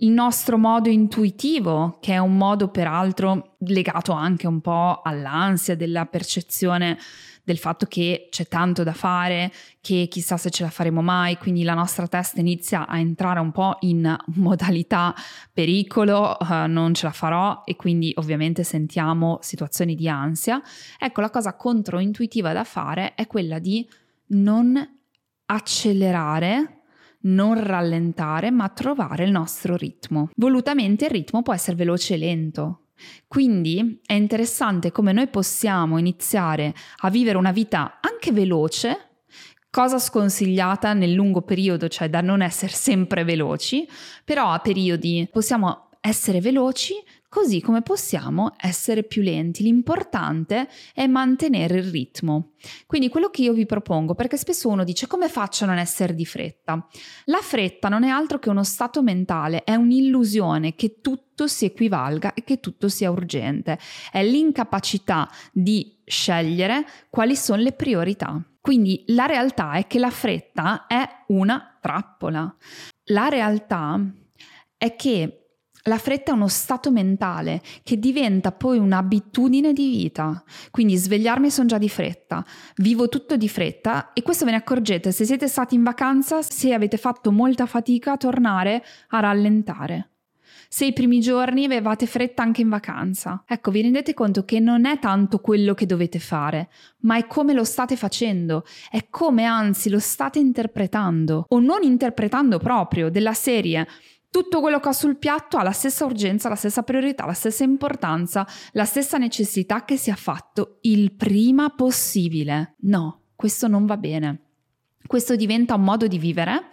il 0.00 0.10
nostro 0.10 0.58
modo 0.58 0.88
intuitivo, 0.88 1.98
che 2.00 2.12
è 2.12 2.18
un 2.18 2.36
modo 2.36 2.68
peraltro 2.68 3.56
legato 3.60 4.12
anche 4.12 4.46
un 4.46 4.60
po' 4.60 5.00
all'ansia 5.02 5.74
della 5.74 6.04
percezione 6.06 6.98
del 7.46 7.58
fatto 7.58 7.86
che 7.86 8.26
c'è 8.28 8.48
tanto 8.48 8.82
da 8.82 8.92
fare, 8.92 9.52
che 9.80 10.08
chissà 10.10 10.36
se 10.36 10.50
ce 10.50 10.64
la 10.64 10.68
faremo 10.68 11.00
mai, 11.00 11.38
quindi 11.38 11.62
la 11.62 11.74
nostra 11.74 12.08
testa 12.08 12.40
inizia 12.40 12.88
a 12.88 12.98
entrare 12.98 13.38
un 13.38 13.52
po' 13.52 13.76
in 13.82 14.16
modalità 14.34 15.14
pericolo, 15.52 16.36
uh, 16.40 16.66
non 16.66 16.92
ce 16.92 17.06
la 17.06 17.12
farò 17.12 17.62
e 17.64 17.76
quindi 17.76 18.12
ovviamente 18.16 18.64
sentiamo 18.64 19.38
situazioni 19.42 19.94
di 19.94 20.08
ansia. 20.08 20.60
Ecco, 20.98 21.20
la 21.20 21.30
cosa 21.30 21.54
controintuitiva 21.54 22.52
da 22.52 22.64
fare 22.64 23.14
è 23.14 23.28
quella 23.28 23.60
di 23.60 23.88
non 24.30 24.76
accelerare 25.46 26.72
non 27.26 27.60
rallentare, 27.60 28.52
ma 28.52 28.68
trovare 28.68 29.24
il 29.24 29.32
nostro 29.32 29.74
ritmo. 29.74 30.30
Volutamente 30.36 31.06
il 31.06 31.10
ritmo 31.10 31.42
può 31.42 31.52
essere 31.52 31.74
veloce 31.74 32.14
e 32.14 32.18
lento. 32.18 32.85
Quindi 33.26 34.00
è 34.04 34.14
interessante 34.14 34.92
come 34.92 35.12
noi 35.12 35.28
possiamo 35.28 35.98
iniziare 35.98 36.74
a 36.98 37.10
vivere 37.10 37.38
una 37.38 37.52
vita 37.52 37.98
anche 38.00 38.32
veloce, 38.32 39.08
cosa 39.70 39.98
sconsigliata 39.98 40.92
nel 40.92 41.12
lungo 41.12 41.42
periodo, 41.42 41.88
cioè 41.88 42.08
da 42.08 42.20
non 42.20 42.42
essere 42.42 42.72
sempre 42.74 43.24
veloci, 43.24 43.86
però 44.24 44.50
a 44.50 44.58
periodi 44.58 45.28
possiamo 45.30 45.90
essere 46.00 46.40
veloci 46.40 46.94
così 47.28 47.60
come 47.60 47.82
possiamo 47.82 48.54
essere 48.58 49.02
più 49.02 49.22
lenti. 49.22 49.62
L'importante 49.62 50.68
è 50.94 51.06
mantenere 51.06 51.78
il 51.78 51.90
ritmo. 51.90 52.52
Quindi 52.86 53.08
quello 53.08 53.28
che 53.28 53.42
io 53.42 53.52
vi 53.52 53.66
propongo, 53.66 54.14
perché 54.14 54.36
spesso 54.36 54.68
uno 54.68 54.84
dice 54.84 55.06
come 55.06 55.28
faccio 55.28 55.64
a 55.64 55.68
non 55.68 55.78
essere 55.78 56.14
di 56.14 56.24
fretta? 56.24 56.86
La 57.26 57.40
fretta 57.40 57.88
non 57.88 58.04
è 58.04 58.08
altro 58.08 58.38
che 58.38 58.50
uno 58.50 58.64
stato 58.64 59.02
mentale, 59.02 59.64
è 59.64 59.74
un'illusione 59.74 60.74
che 60.74 61.00
tutto 61.00 61.46
si 61.46 61.64
equivalga 61.64 62.34
e 62.34 62.44
che 62.44 62.60
tutto 62.60 62.88
sia 62.88 63.10
urgente. 63.10 63.78
È 64.10 64.22
l'incapacità 64.22 65.30
di 65.52 66.00
scegliere 66.04 66.84
quali 67.10 67.36
sono 67.36 67.62
le 67.62 67.72
priorità. 67.72 68.42
Quindi 68.60 69.04
la 69.08 69.26
realtà 69.26 69.72
è 69.74 69.86
che 69.86 69.98
la 69.98 70.10
fretta 70.10 70.86
è 70.86 71.06
una 71.28 71.78
trappola. 71.80 72.52
La 73.10 73.28
realtà 73.28 74.00
è 74.76 74.96
che 74.96 75.45
la 75.86 75.98
fretta 75.98 76.32
è 76.32 76.34
uno 76.34 76.48
stato 76.48 76.90
mentale 76.90 77.62
che 77.82 77.98
diventa 77.98 78.52
poi 78.52 78.78
un'abitudine 78.78 79.72
di 79.72 79.88
vita. 79.88 80.42
Quindi 80.70 80.96
svegliarmi 80.96 81.50
sono 81.50 81.68
già 81.68 81.78
di 81.78 81.88
fretta, 81.88 82.44
vivo 82.76 83.08
tutto 83.08 83.36
di 83.36 83.48
fretta 83.48 84.12
e 84.12 84.22
questo 84.22 84.44
ve 84.44 84.52
ne 84.52 84.56
accorgete 84.58 85.12
se 85.12 85.24
siete 85.24 85.48
stati 85.48 85.74
in 85.74 85.82
vacanza, 85.82 86.42
se 86.42 86.72
avete 86.72 86.96
fatto 86.96 87.30
molta 87.32 87.66
fatica 87.66 88.12
a 88.12 88.16
tornare 88.16 88.84
a 89.08 89.20
rallentare. 89.20 90.10
Se 90.68 90.84
i 90.84 90.92
primi 90.92 91.20
giorni 91.20 91.64
avevate 91.64 92.06
fretta 92.06 92.42
anche 92.42 92.62
in 92.62 92.68
vacanza. 92.68 93.44
Ecco, 93.46 93.70
vi 93.70 93.82
rendete 93.82 94.14
conto 94.14 94.44
che 94.44 94.58
non 94.58 94.84
è 94.84 94.98
tanto 94.98 95.38
quello 95.38 95.74
che 95.74 95.86
dovete 95.86 96.18
fare, 96.18 96.68
ma 97.02 97.16
è 97.16 97.26
come 97.28 97.52
lo 97.52 97.62
state 97.62 97.94
facendo, 97.94 98.64
è 98.90 99.06
come 99.08 99.44
anzi 99.44 99.88
lo 99.88 100.00
state 100.00 100.40
interpretando 100.40 101.44
o 101.48 101.60
non 101.60 101.84
interpretando 101.84 102.58
proprio 102.58 103.10
della 103.10 103.32
serie 103.32 103.86
tutto 104.36 104.60
quello 104.60 104.80
che 104.80 104.88
ho 104.88 104.92
sul 104.92 105.16
piatto 105.16 105.56
ha 105.56 105.62
la 105.62 105.72
stessa 105.72 106.04
urgenza, 106.04 106.50
la 106.50 106.56
stessa 106.56 106.82
priorità, 106.82 107.24
la 107.24 107.32
stessa 107.32 107.64
importanza, 107.64 108.46
la 108.72 108.84
stessa 108.84 109.16
necessità 109.16 109.86
che 109.86 109.96
sia 109.96 110.14
fatto 110.14 110.76
il 110.82 111.12
prima 111.12 111.70
possibile. 111.70 112.74
No, 112.80 113.22
questo 113.34 113.66
non 113.66 113.86
va 113.86 113.96
bene. 113.96 114.40
Questo 115.06 115.36
diventa 115.36 115.74
un 115.74 115.84
modo 115.84 116.06
di 116.06 116.18
vivere 116.18 116.68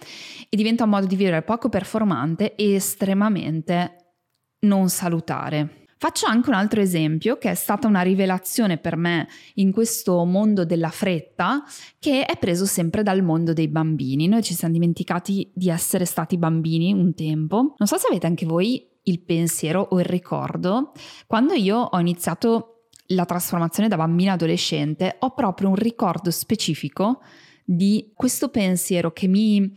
e 0.49 0.57
diventa 0.57 0.83
un 0.83 0.89
modo 0.89 1.05
di 1.05 1.15
vivere 1.15 1.41
poco 1.43 1.69
performante 1.69 2.55
e 2.55 2.73
estremamente 2.73 4.15
non 4.59 4.89
salutare. 4.89 5.82
Faccio 6.03 6.25
anche 6.25 6.49
un 6.49 6.55
altro 6.55 6.81
esempio 6.81 7.37
che 7.37 7.49
è 7.49 7.55
stata 7.55 7.87
una 7.87 8.01
rivelazione 8.01 8.77
per 8.77 8.97
me 8.97 9.25
in 9.53 9.71
questo 9.71 10.25
mondo 10.25 10.65
della 10.65 10.89
fretta 10.89 11.63
che 11.97 12.25
è 12.25 12.37
preso 12.37 12.65
sempre 12.65 13.03
dal 13.03 13.23
mondo 13.23 13.53
dei 13.53 13.69
bambini. 13.69 14.27
Noi 14.27 14.43
ci 14.43 14.53
siamo 14.53 14.73
dimenticati 14.73 15.49
di 15.53 15.69
essere 15.69 16.03
stati 16.03 16.37
bambini 16.37 16.91
un 16.91 17.13
tempo. 17.13 17.75
Non 17.77 17.87
so 17.87 17.97
se 17.97 18.07
avete 18.09 18.27
anche 18.27 18.45
voi 18.45 18.85
il 19.03 19.21
pensiero 19.21 19.79
o 19.79 19.97
il 19.97 20.03
ricordo. 20.03 20.91
Quando 21.25 21.53
io 21.53 21.77
ho 21.77 21.99
iniziato 22.01 22.87
la 23.07 23.23
trasformazione 23.23 23.87
da 23.87 23.95
bambina 23.95 24.33
adolescente 24.33 25.15
ho 25.19 25.33
proprio 25.33 25.69
un 25.69 25.75
ricordo 25.75 26.31
specifico 26.31 27.21
di 27.63 28.11
questo 28.13 28.49
pensiero 28.49 29.13
che 29.13 29.27
mi 29.27 29.73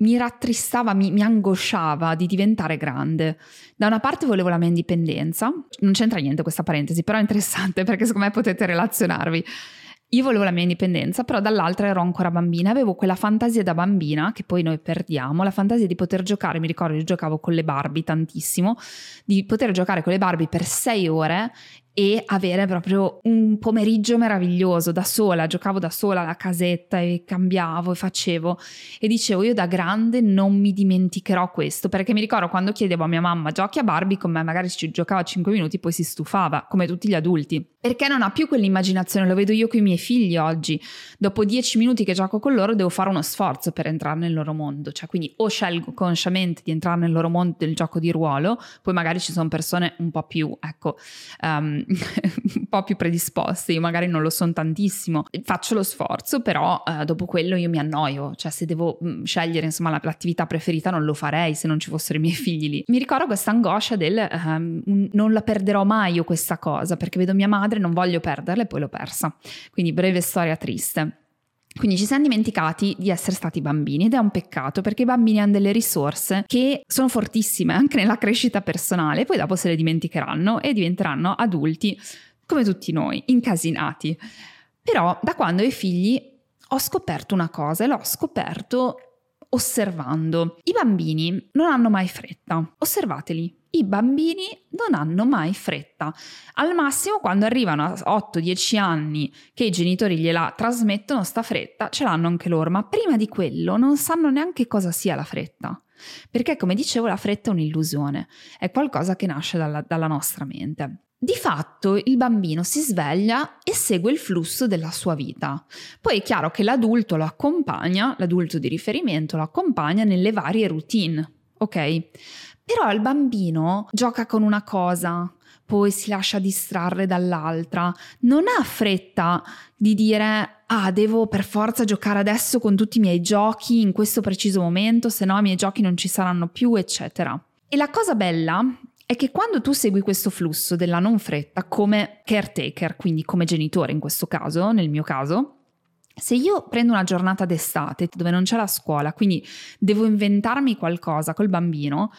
mi 0.00 0.16
rattristava, 0.16 0.94
mi, 0.94 1.10
mi, 1.10 1.22
angosciava 1.22 2.14
di 2.14 2.26
diventare 2.26 2.76
grande. 2.76 3.38
Da 3.76 3.86
una 3.86 4.00
parte 4.00 4.26
volevo 4.26 4.48
la 4.48 4.58
mia 4.58 4.68
indipendenza, 4.68 5.52
non 5.80 5.92
c'entra 5.92 6.18
niente 6.18 6.42
questa 6.42 6.62
parentesi, 6.62 7.02
però 7.02 7.18
è 7.18 7.20
interessante 7.20 7.84
perché 7.84 8.04
secondo 8.04 8.26
me 8.26 8.32
potete 8.32 8.66
relazionarvi. 8.66 9.44
Io 10.12 10.24
volevo 10.24 10.42
la 10.42 10.50
mia 10.50 10.62
indipendenza, 10.62 11.22
però 11.22 11.40
dall'altra 11.40 11.86
ero 11.86 12.00
ancora 12.00 12.32
bambina, 12.32 12.70
avevo 12.70 12.94
quella 12.94 13.14
fantasia 13.14 13.62
da 13.62 13.74
bambina 13.74 14.32
che 14.32 14.42
poi 14.42 14.62
noi 14.62 14.80
perdiamo, 14.80 15.44
la 15.44 15.52
fantasia 15.52 15.86
di 15.86 15.94
poter 15.94 16.22
giocare, 16.24 16.58
mi 16.58 16.66
ricordo 16.66 16.96
che 16.96 17.04
giocavo 17.04 17.38
con 17.38 17.52
le 17.52 17.62
Barbie 17.62 18.02
tantissimo, 18.02 18.74
di 19.24 19.44
poter 19.44 19.70
giocare 19.70 20.02
con 20.02 20.10
le 20.10 20.18
Barbie 20.18 20.48
per 20.48 20.64
sei 20.64 21.06
ore 21.06 21.52
e 21.92 22.22
avere 22.26 22.66
proprio 22.66 23.20
un 23.24 23.58
pomeriggio 23.58 24.16
meraviglioso 24.16 24.92
da 24.92 25.02
sola, 25.02 25.46
giocavo 25.46 25.78
da 25.78 25.90
sola 25.90 26.20
alla 26.20 26.36
casetta 26.36 27.00
e 27.00 27.24
cambiavo 27.26 27.92
e 27.92 27.94
facevo. 27.94 28.58
E 28.98 29.08
dicevo 29.08 29.42
io 29.42 29.54
da 29.54 29.66
grande 29.66 30.20
non 30.20 30.58
mi 30.58 30.72
dimenticherò 30.72 31.50
questo 31.50 31.88
perché 31.88 32.12
mi 32.12 32.20
ricordo 32.20 32.48
quando 32.48 32.72
chiedevo 32.72 33.04
a 33.04 33.06
mia 33.08 33.20
mamma 33.20 33.50
giochi 33.50 33.78
a 33.78 33.82
Barbie 33.82 34.18
con 34.18 34.30
me? 34.30 34.42
Magari 34.42 34.70
ci 34.70 34.90
giocava 34.90 35.22
5 35.22 35.52
minuti 35.52 35.78
poi 35.78 35.92
si 35.92 36.04
stufava 36.04 36.66
come 36.68 36.86
tutti 36.86 37.08
gli 37.08 37.14
adulti. 37.14 37.66
Perché 37.80 38.08
non 38.08 38.20
ha 38.20 38.30
più 38.30 38.46
quell'immaginazione, 38.46 39.26
lo 39.26 39.34
vedo 39.34 39.52
io 39.52 39.66
con 39.66 39.78
i 39.78 39.82
miei 39.82 39.96
figli 39.96 40.36
oggi, 40.36 40.78
dopo 41.18 41.46
10 41.46 41.78
minuti 41.78 42.04
che 42.04 42.12
gioco 42.12 42.38
con 42.38 42.52
loro 42.54 42.74
devo 42.74 42.90
fare 42.90 43.08
uno 43.08 43.22
sforzo 43.22 43.72
per 43.72 43.86
entrare 43.86 44.18
nel 44.18 44.34
loro 44.34 44.52
mondo, 44.52 44.92
cioè 44.92 45.08
quindi 45.08 45.32
o 45.36 45.48
scelgo 45.48 45.94
consciamente 45.94 46.60
di 46.62 46.72
entrare 46.72 47.00
nel 47.00 47.10
loro 47.10 47.30
mondo 47.30 47.56
del 47.58 47.74
gioco 47.74 47.98
di 47.98 48.10
ruolo, 48.10 48.58
poi 48.82 48.92
magari 48.92 49.18
ci 49.18 49.32
sono 49.32 49.48
persone 49.48 49.94
un 49.96 50.10
po' 50.10 50.24
più, 50.24 50.54
ecco, 50.60 50.98
um, 51.42 51.79
un 52.56 52.66
po' 52.68 52.82
più 52.84 52.96
predisposte, 52.96 53.72
io 53.72 53.80
magari 53.80 54.06
non 54.06 54.22
lo 54.22 54.30
sono 54.30 54.52
tantissimo, 54.52 55.24
faccio 55.42 55.74
lo 55.74 55.82
sforzo, 55.82 56.40
però 56.40 56.82
uh, 56.84 57.04
dopo 57.04 57.26
quello 57.26 57.56
io 57.56 57.68
mi 57.68 57.78
annoio, 57.78 58.34
cioè 58.34 58.50
se 58.50 58.66
devo 58.66 58.98
um, 59.00 59.24
scegliere 59.24 59.66
insomma 59.66 59.90
l'attività 60.02 60.46
preferita 60.46 60.90
non 60.90 61.04
lo 61.04 61.14
farei 61.14 61.54
se 61.54 61.66
non 61.66 61.78
ci 61.78 61.90
fossero 61.90 62.18
i 62.18 62.22
miei 62.22 62.34
figli 62.34 62.68
lì. 62.68 62.84
Mi 62.88 62.98
ricordo 62.98 63.26
questa 63.26 63.50
angoscia 63.50 63.96
del 63.96 64.28
um, 64.44 65.08
non 65.12 65.32
la 65.32 65.42
perderò 65.42 65.84
mai 65.84 66.14
io 66.14 66.24
questa 66.24 66.58
cosa, 66.58 66.96
perché 66.96 67.18
vedo 67.18 67.34
mia 67.34 67.48
madre, 67.48 67.78
non 67.78 67.92
voglio 67.92 68.20
perderla 68.20 68.62
e 68.62 68.66
poi 68.66 68.80
l'ho 68.80 68.88
persa. 68.88 69.34
Quindi 69.70 69.92
breve 69.92 70.20
storia 70.20 70.56
triste. 70.56 71.19
Quindi 71.76 71.96
ci 71.96 72.04
siamo 72.04 72.24
dimenticati 72.24 72.96
di 72.98 73.10
essere 73.10 73.36
stati 73.36 73.60
bambini 73.60 74.06
ed 74.06 74.14
è 74.14 74.18
un 74.18 74.30
peccato 74.30 74.80
perché 74.80 75.02
i 75.02 75.06
bambini 75.06 75.40
hanno 75.40 75.52
delle 75.52 75.70
risorse 75.70 76.44
che 76.46 76.82
sono 76.86 77.08
fortissime 77.08 77.74
anche 77.74 77.96
nella 77.96 78.18
crescita 78.18 78.60
personale, 78.60 79.24
poi 79.24 79.36
dopo 79.36 79.54
se 79.54 79.68
le 79.68 79.76
dimenticheranno 79.76 80.60
e 80.60 80.72
diventeranno 80.72 81.32
adulti 81.32 81.98
come 82.44 82.64
tutti 82.64 82.90
noi, 82.90 83.22
incasinati. 83.26 84.18
Però 84.82 85.18
da 85.22 85.34
quando 85.36 85.62
ho 85.62 85.66
i 85.66 85.70
figli 85.70 86.20
ho 86.72 86.78
scoperto 86.78 87.34
una 87.34 87.48
cosa 87.48 87.84
e 87.84 87.86
l'ho 87.86 88.00
scoperto 88.02 88.96
osservando. 89.50 90.58
I 90.64 90.72
bambini 90.72 91.50
non 91.52 91.70
hanno 91.70 91.88
mai 91.90 92.08
fretta, 92.08 92.74
osservateli. 92.78 93.59
I 93.72 93.84
bambini 93.84 94.46
non 94.70 94.98
hanno 94.98 95.24
mai 95.24 95.54
fretta. 95.54 96.12
Al 96.54 96.74
massimo, 96.74 97.18
quando 97.18 97.46
arrivano 97.46 97.84
a 97.84 97.92
8-10 98.32 98.78
anni 98.78 99.32
che 99.54 99.64
i 99.64 99.70
genitori 99.70 100.18
gliela 100.18 100.52
trasmettono, 100.56 101.22
sta 101.22 101.42
fretta, 101.42 101.88
ce 101.88 102.02
l'hanno 102.02 102.26
anche 102.26 102.48
loro, 102.48 102.68
ma 102.70 102.82
prima 102.82 103.16
di 103.16 103.28
quello 103.28 103.76
non 103.76 103.96
sanno 103.96 104.30
neanche 104.30 104.66
cosa 104.66 104.90
sia 104.90 105.14
la 105.14 105.24
fretta. 105.24 105.80
Perché, 106.30 106.56
come 106.56 106.74
dicevo, 106.74 107.06
la 107.06 107.16
fretta 107.16 107.50
è 107.50 107.52
un'illusione, 107.52 108.26
è 108.58 108.70
qualcosa 108.70 109.14
che 109.16 109.26
nasce 109.26 109.58
dalla, 109.58 109.84
dalla 109.86 110.06
nostra 110.06 110.44
mente. 110.44 111.04
di 111.22 111.34
fatto 111.34 112.00
il 112.02 112.16
bambino 112.16 112.62
si 112.62 112.80
sveglia 112.80 113.58
e 113.62 113.74
segue 113.74 114.10
il 114.10 114.16
flusso 114.16 114.66
della 114.66 114.90
sua 114.90 115.14
vita. 115.14 115.62
Poi 116.00 116.18
è 116.18 116.22
chiaro 116.22 116.50
che 116.50 116.62
l'adulto 116.62 117.16
lo 117.16 117.24
accompagna, 117.24 118.14
l'adulto 118.18 118.58
di 118.58 118.68
riferimento 118.68 119.36
lo 119.36 119.42
accompagna 119.42 120.02
nelle 120.04 120.32
varie 120.32 120.66
routine, 120.66 121.30
ok? 121.58 122.02
Però 122.72 122.92
il 122.92 123.00
bambino 123.00 123.88
gioca 123.90 124.26
con 124.26 124.42
una 124.42 124.62
cosa, 124.62 125.28
poi 125.64 125.90
si 125.90 126.08
lascia 126.08 126.38
distrarre 126.38 127.04
dall'altra, 127.04 127.92
non 128.20 128.44
ha 128.46 128.62
fretta 128.62 129.42
di 129.74 129.94
dire 129.94 130.62
ah 130.66 130.92
devo 130.92 131.26
per 131.26 131.42
forza 131.42 131.82
giocare 131.82 132.20
adesso 132.20 132.60
con 132.60 132.76
tutti 132.76 132.98
i 132.98 133.00
miei 133.00 133.20
giochi 133.20 133.80
in 133.80 133.90
questo 133.90 134.20
preciso 134.20 134.60
momento, 134.60 135.08
se 135.08 135.24
no 135.24 135.36
i 135.36 135.42
miei 135.42 135.56
giochi 135.56 135.82
non 135.82 135.96
ci 135.96 136.06
saranno 136.06 136.46
più, 136.46 136.76
eccetera. 136.76 137.42
E 137.68 137.76
la 137.76 137.90
cosa 137.90 138.14
bella 138.14 138.64
è 139.04 139.16
che 139.16 139.32
quando 139.32 139.60
tu 139.60 139.72
segui 139.72 140.00
questo 140.00 140.30
flusso 140.30 140.76
della 140.76 141.00
non 141.00 141.18
fretta 141.18 141.64
come 141.64 142.20
caretaker, 142.24 142.94
quindi 142.94 143.24
come 143.24 143.46
genitore 143.46 143.90
in 143.90 143.98
questo 143.98 144.28
caso, 144.28 144.70
nel 144.70 144.90
mio 144.90 145.02
caso, 145.02 145.56
se 146.14 146.36
io 146.36 146.68
prendo 146.68 146.92
una 146.92 147.02
giornata 147.02 147.44
d'estate 147.44 148.08
dove 148.14 148.30
non 148.30 148.44
c'è 148.44 148.56
la 148.56 148.68
scuola, 148.68 149.12
quindi 149.12 149.44
devo 149.80 150.04
inventarmi 150.04 150.76
qualcosa 150.76 151.34
col 151.34 151.48
bambino, 151.48 152.12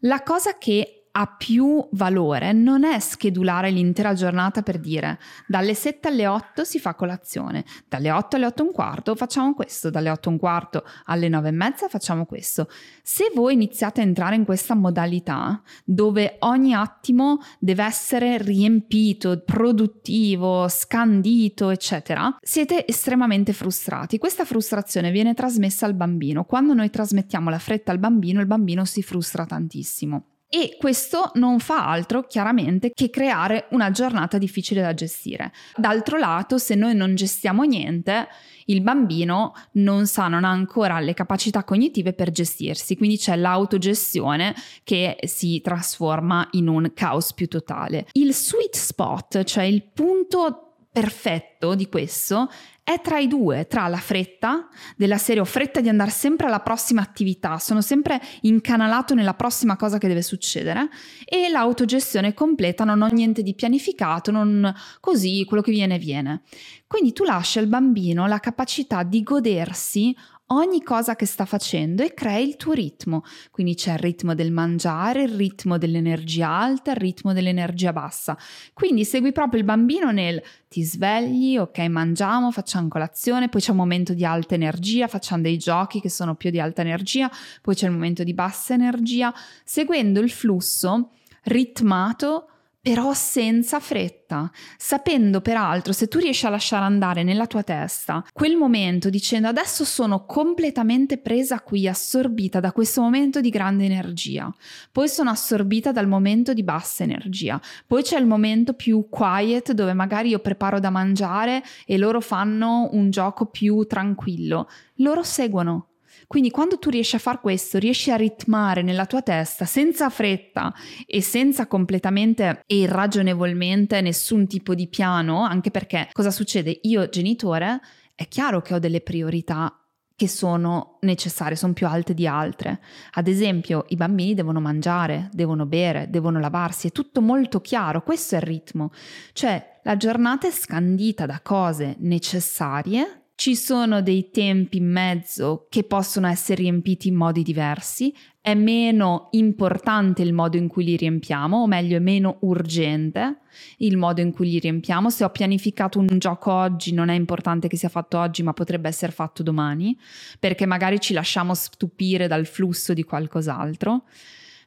la 0.00 0.22
cosa 0.22 0.58
che 0.58 0.95
ha 1.18 1.26
più 1.26 1.86
valore 1.92 2.52
non 2.52 2.84
è 2.84 2.98
schedulare 3.00 3.70
l'intera 3.70 4.12
giornata 4.12 4.62
per 4.62 4.78
dire 4.78 5.18
dalle 5.46 5.74
7 5.74 6.08
alle 6.08 6.26
8 6.26 6.62
si 6.62 6.78
fa 6.78 6.94
colazione, 6.94 7.64
dalle 7.88 8.10
8 8.10 8.36
alle 8.36 8.46
8 8.46 8.62
e 8.62 8.66
un 8.66 8.72
quarto 8.72 9.14
facciamo 9.14 9.54
questo, 9.54 9.88
dalle 9.88 10.10
8 10.10 10.28
e 10.28 10.32
un 10.32 10.38
quarto 10.38 10.84
alle 11.04 11.28
9 11.30 11.48
e 11.48 11.52
mezza 11.52 11.88
facciamo 11.88 12.26
questo. 12.26 12.68
Se 13.02 13.30
voi 13.34 13.54
iniziate 13.54 14.02
a 14.02 14.04
entrare 14.04 14.34
in 14.36 14.44
questa 14.44 14.74
modalità 14.74 15.62
dove 15.84 16.36
ogni 16.40 16.74
attimo 16.74 17.38
deve 17.58 17.84
essere 17.84 18.36
riempito, 18.36 19.40
produttivo, 19.42 20.68
scandito, 20.68 21.70
eccetera, 21.70 22.36
siete 22.42 22.86
estremamente 22.86 23.54
frustrati. 23.54 24.18
Questa 24.18 24.44
frustrazione 24.44 25.10
viene 25.10 25.32
trasmessa 25.32 25.86
al 25.86 25.94
bambino. 25.94 26.44
Quando 26.44 26.74
noi 26.74 26.90
trasmettiamo 26.90 27.48
la 27.48 27.58
fretta 27.58 27.90
al 27.90 27.98
bambino, 27.98 28.40
il 28.40 28.46
bambino 28.46 28.84
si 28.84 29.02
frustra 29.02 29.46
tantissimo. 29.46 30.35
E 30.48 30.76
questo 30.78 31.32
non 31.34 31.58
fa 31.58 31.88
altro 31.88 32.22
chiaramente 32.22 32.90
che 32.94 33.10
creare 33.10 33.66
una 33.70 33.90
giornata 33.90 34.38
difficile 34.38 34.80
da 34.80 34.94
gestire. 34.94 35.52
D'altro 35.74 36.18
lato, 36.18 36.56
se 36.58 36.74
noi 36.74 36.94
non 36.94 37.14
gestiamo 37.16 37.64
niente, 37.64 38.28
il 38.66 38.80
bambino 38.80 39.54
non 39.72 40.06
sa, 40.06 40.28
non 40.28 40.44
ha 40.44 40.50
ancora 40.50 41.00
le 41.00 41.14
capacità 41.14 41.64
cognitive 41.64 42.12
per 42.12 42.30
gestirsi, 42.30 42.96
quindi 42.96 43.18
c'è 43.18 43.36
l'autogestione 43.36 44.54
che 44.84 45.18
si 45.24 45.60
trasforma 45.60 46.46
in 46.52 46.68
un 46.68 46.92
caos 46.94 47.32
più 47.32 47.48
totale. 47.48 48.06
Il 48.12 48.32
sweet 48.32 48.76
spot, 48.76 49.44
cioè 49.44 49.64
il 49.64 49.82
punto 49.82 50.65
perfetto 50.96 51.74
di 51.74 51.90
questo 51.90 52.50
è 52.82 53.02
tra 53.02 53.18
i 53.18 53.28
due, 53.28 53.66
tra 53.66 53.86
la 53.86 53.98
fretta 53.98 54.66
della 54.96 55.18
serie 55.18 55.42
ho 55.42 55.44
fretta 55.44 55.82
di 55.82 55.90
andare 55.90 56.08
sempre 56.08 56.46
alla 56.46 56.60
prossima 56.60 57.02
attività, 57.02 57.58
sono 57.58 57.82
sempre 57.82 58.18
incanalato 58.42 59.12
nella 59.12 59.34
prossima 59.34 59.76
cosa 59.76 59.98
che 59.98 60.08
deve 60.08 60.22
succedere 60.22 60.88
e 61.26 61.50
l'autogestione 61.50 62.32
completa, 62.32 62.84
non 62.84 63.02
ho 63.02 63.08
niente 63.08 63.42
di 63.42 63.54
pianificato, 63.54 64.30
non 64.30 64.74
così 64.98 65.44
quello 65.44 65.62
che 65.62 65.70
viene 65.70 65.98
viene. 65.98 66.44
Quindi 66.86 67.12
tu 67.12 67.24
lasci 67.24 67.58
al 67.58 67.66
bambino 67.66 68.26
la 68.26 68.40
capacità 68.40 69.02
di 69.02 69.22
godersi 69.22 70.16
ogni 70.48 70.82
cosa 70.82 71.16
che 71.16 71.26
sta 71.26 71.44
facendo 71.44 72.02
e 72.02 72.14
crei 72.14 72.46
il 72.48 72.56
tuo 72.56 72.72
ritmo. 72.72 73.22
Quindi 73.50 73.74
c'è 73.74 73.92
il 73.92 73.98
ritmo 73.98 74.34
del 74.34 74.52
mangiare, 74.52 75.22
il 75.22 75.34
ritmo 75.34 75.78
dell'energia 75.78 76.48
alta, 76.48 76.92
il 76.92 76.98
ritmo 76.98 77.32
dell'energia 77.32 77.92
bassa. 77.92 78.36
Quindi 78.72 79.04
segui 79.04 79.32
proprio 79.32 79.60
il 79.60 79.66
bambino 79.66 80.10
nel 80.10 80.42
ti 80.68 80.82
svegli, 80.82 81.56
ok, 81.56 81.78
mangiamo, 81.88 82.50
facciamo 82.50 82.88
colazione, 82.88 83.48
poi 83.48 83.60
c'è 83.60 83.70
un 83.70 83.76
momento 83.78 84.12
di 84.14 84.24
alta 84.24 84.54
energia, 84.54 85.08
facciamo 85.08 85.42
dei 85.42 85.56
giochi 85.56 86.00
che 86.00 86.10
sono 86.10 86.34
più 86.34 86.50
di 86.50 86.60
alta 86.60 86.82
energia, 86.82 87.30
poi 87.62 87.74
c'è 87.74 87.86
il 87.86 87.92
momento 87.92 88.22
di 88.22 88.34
bassa 88.34 88.74
energia, 88.74 89.32
seguendo 89.64 90.20
il 90.20 90.30
flusso 90.30 91.10
ritmato 91.44 92.48
però 92.86 93.12
senza 93.14 93.80
fretta, 93.80 94.48
sapendo 94.76 95.40
peraltro 95.40 95.92
se 95.92 96.06
tu 96.06 96.20
riesci 96.20 96.46
a 96.46 96.50
lasciare 96.50 96.84
andare 96.84 97.24
nella 97.24 97.48
tua 97.48 97.64
testa 97.64 98.24
quel 98.32 98.54
momento 98.54 99.10
dicendo 99.10 99.48
adesso 99.48 99.84
sono 99.84 100.24
completamente 100.24 101.18
presa 101.18 101.58
qui, 101.58 101.88
assorbita 101.88 102.60
da 102.60 102.70
questo 102.70 103.00
momento 103.00 103.40
di 103.40 103.50
grande 103.50 103.86
energia, 103.86 104.54
poi 104.92 105.08
sono 105.08 105.30
assorbita 105.30 105.90
dal 105.90 106.06
momento 106.06 106.54
di 106.54 106.62
bassa 106.62 107.02
energia, 107.02 107.60
poi 107.88 108.04
c'è 108.04 108.20
il 108.20 108.26
momento 108.26 108.74
più 108.74 109.08
quiet 109.10 109.72
dove 109.72 109.92
magari 109.92 110.28
io 110.28 110.38
preparo 110.38 110.78
da 110.78 110.90
mangiare 110.90 111.64
e 111.86 111.98
loro 111.98 112.20
fanno 112.20 112.90
un 112.92 113.10
gioco 113.10 113.46
più 113.46 113.84
tranquillo, 113.86 114.68
loro 114.98 115.24
seguono 115.24 115.88
quindi 116.26 116.50
quando 116.50 116.78
tu 116.78 116.90
riesci 116.90 117.16
a 117.16 117.20
fare 117.20 117.38
questo, 117.40 117.78
riesci 117.78 118.10
a 118.10 118.16
ritmare 118.16 118.82
nella 118.82 119.06
tua 119.06 119.22
testa 119.22 119.64
senza 119.64 120.10
fretta 120.10 120.72
e 121.06 121.20
senza 121.20 121.66
completamente 121.66 122.62
e 122.66 122.76
irragionevolmente 122.78 124.00
nessun 124.00 124.46
tipo 124.46 124.74
di 124.74 124.88
piano, 124.88 125.42
anche 125.42 125.70
perché 125.70 126.08
cosa 126.12 126.30
succede? 126.30 126.78
Io 126.82 127.08
genitore 127.08 127.80
è 128.14 128.28
chiaro 128.28 128.62
che 128.62 128.74
ho 128.74 128.78
delle 128.78 129.00
priorità 129.00 129.80
che 130.16 130.28
sono 130.28 130.96
necessarie, 131.02 131.56
sono 131.56 131.74
più 131.74 131.86
alte 131.86 132.14
di 132.14 132.26
altre. 132.26 132.80
Ad 133.12 133.28
esempio, 133.28 133.84
i 133.88 133.96
bambini 133.96 134.32
devono 134.32 134.60
mangiare, 134.60 135.28
devono 135.32 135.66
bere, 135.66 136.08
devono 136.08 136.40
lavarsi, 136.40 136.88
è 136.88 136.92
tutto 136.92 137.20
molto 137.20 137.60
chiaro, 137.60 138.02
questo 138.02 138.34
è 138.34 138.38
il 138.38 138.44
ritmo. 138.44 138.90
Cioè, 139.34 139.80
la 139.82 139.96
giornata 139.98 140.48
è 140.48 140.50
scandita 140.50 141.26
da 141.26 141.40
cose 141.42 141.96
necessarie 141.98 143.25
ci 143.36 143.54
sono 143.54 144.00
dei 144.00 144.30
tempi 144.30 144.78
in 144.78 144.90
mezzo 144.90 145.66
che 145.68 145.84
possono 145.84 146.26
essere 146.26 146.62
riempiti 146.62 147.08
in 147.08 147.16
modi 147.16 147.42
diversi, 147.42 148.12
è 148.40 148.54
meno 148.54 149.28
importante 149.32 150.22
il 150.22 150.32
modo 150.32 150.56
in 150.56 150.68
cui 150.68 150.84
li 150.84 150.96
riempiamo, 150.96 151.58
o 151.58 151.66
meglio 151.66 151.96
è 151.96 152.00
meno 152.00 152.38
urgente 152.40 153.40
il 153.78 153.98
modo 153.98 154.22
in 154.22 154.32
cui 154.32 154.50
li 154.50 154.58
riempiamo. 154.58 155.10
Se 155.10 155.22
ho 155.22 155.28
pianificato 155.28 155.98
un 155.98 156.06
gioco 156.18 156.50
oggi 156.50 156.94
non 156.94 157.10
è 157.10 157.14
importante 157.14 157.68
che 157.68 157.76
sia 157.76 157.90
fatto 157.90 158.18
oggi, 158.18 158.42
ma 158.42 158.54
potrebbe 158.54 158.88
essere 158.88 159.12
fatto 159.12 159.42
domani, 159.42 159.98
perché 160.38 160.64
magari 160.64 160.98
ci 160.98 161.12
lasciamo 161.12 161.54
stupire 161.54 162.28
dal 162.28 162.46
flusso 162.46 162.94
di 162.94 163.04
qualcos'altro. 163.04 164.04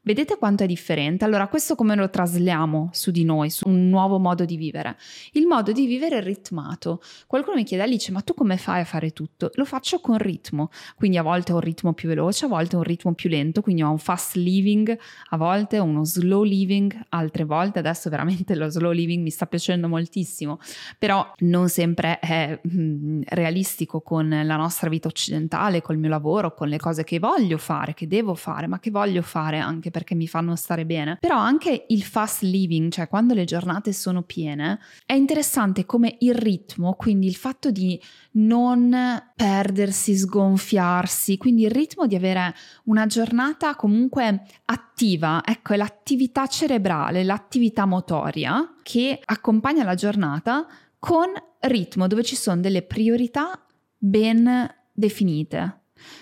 Vedete 0.10 0.38
quanto 0.38 0.64
è 0.64 0.66
differente? 0.66 1.24
Allora, 1.24 1.48
questo 1.48 1.76
come 1.76 1.94
lo 1.94 2.10
trasliamo 2.10 2.90
su 2.94 3.12
di 3.12 3.24
noi, 3.24 3.52
su 3.52 3.70
un 3.70 3.90
nuovo 3.90 4.18
modo 4.18 4.44
di 4.44 4.58
vivere? 4.58 4.98
Il 5.34 5.46
modo 5.46 5.72
di 5.72 5.86
vivere 5.86 6.18
è 6.18 6.24
ritmato. 6.24 7.00
Qualcuno 7.28 7.58
mi 7.58 7.64
chiede, 7.64 7.84
Alice, 7.84 8.12
ma 8.12 8.22
tu 8.22 8.34
come 8.34 8.58
fai 8.58 8.82
a 8.82 8.86
fare 8.86 9.12
tutto? 9.12 9.52
Lo 9.54 9.66
faccio 9.66 10.00
con 10.00 10.18
ritmo, 10.18 10.72
quindi 10.96 11.18
a 11.18 11.22
volte 11.22 11.52
ho 11.52 11.56
un 11.58 11.62
ritmo 11.62 11.94
più 11.94 12.10
veloce, 12.10 12.46
a 12.46 12.48
volte 12.48 12.76
ho 12.76 12.80
un 12.80 12.86
ritmo 12.86 13.14
più 13.14 13.30
lento, 13.30 13.62
quindi 13.62 13.84
ho 13.84 13.92
un 13.92 14.00
fast 14.00 14.34
living, 14.34 14.98
a 15.30 15.38
volte 15.38 15.78
ho 15.78 15.84
uno 15.84 16.04
slow 16.04 16.42
living, 16.42 17.06
altre 17.10 17.44
volte 17.44 17.78
adesso 17.78 18.10
veramente 18.10 18.56
lo 18.56 18.68
slow 18.68 18.92
living 18.92 19.22
mi 19.22 19.30
sta 19.30 19.46
piacendo 19.46 19.88
moltissimo, 19.88 20.58
però 20.98 21.34
non 21.42 21.70
sempre 21.70 22.18
è 22.18 22.60
mm, 22.68 23.22
realistico 23.28 24.02
con 24.02 24.28
la 24.28 24.56
nostra 24.56 24.90
vita 24.90 25.08
occidentale, 25.08 25.84
col 25.84 26.00
mio 26.00 26.10
lavoro, 26.10 26.56
con 26.56 26.68
le 26.68 26.80
cose 26.80 27.04
che 27.04 27.20
voglio 27.20 27.60
fare, 27.60 27.94
che 27.94 28.08
devo 28.08 28.34
fare, 28.34 28.66
ma 28.66 28.80
che 28.80 28.90
voglio 28.90 29.22
fare 29.22 29.60
anche 29.60 29.90
anche 29.90 29.92
perché 30.00 30.16
mi 30.16 30.28
fanno 30.28 30.56
stare 30.56 30.86
bene, 30.86 31.18
però 31.20 31.38
anche 31.38 31.86
il 31.90 32.04
fast 32.04 32.44
living, 32.44 32.90
cioè 32.90 33.10
quando 33.10 33.34
le 33.34 33.44
giornate 33.44 33.92
sono 33.92 34.22
piene, 34.22 34.80
è 35.06 35.12
interessante 35.14 35.86
come 35.86 36.16
il 36.20 36.34
ritmo, 36.34 36.94
quindi 36.94 37.28
il 37.28 37.36
fatto 37.36 37.70
di 37.70 38.02
non 38.34 38.96
perdersi, 39.36 40.16
sgonfiarsi, 40.16 41.38
quindi 41.38 41.64
il 41.64 41.72
ritmo 41.72 42.08
di 42.08 42.16
avere 42.16 42.56
una 42.86 43.06
giornata 43.08 43.76
comunque 43.76 44.44
attiva, 44.66 45.42
ecco, 45.46 45.74
è 45.74 45.78
l'attività 45.78 46.48
cerebrale, 46.48 47.26
l'attività 47.26 47.86
motoria 47.86 48.76
che 48.82 49.20
accompagna 49.26 49.84
la 49.84 49.96
giornata 49.96 50.66
con 50.98 51.28
ritmo 51.62 52.08
dove 52.08 52.24
ci 52.24 52.38
sono 52.38 52.62
delle 52.62 52.84
priorità 52.84 53.66
ben 53.98 54.66
definite. 54.94 55.79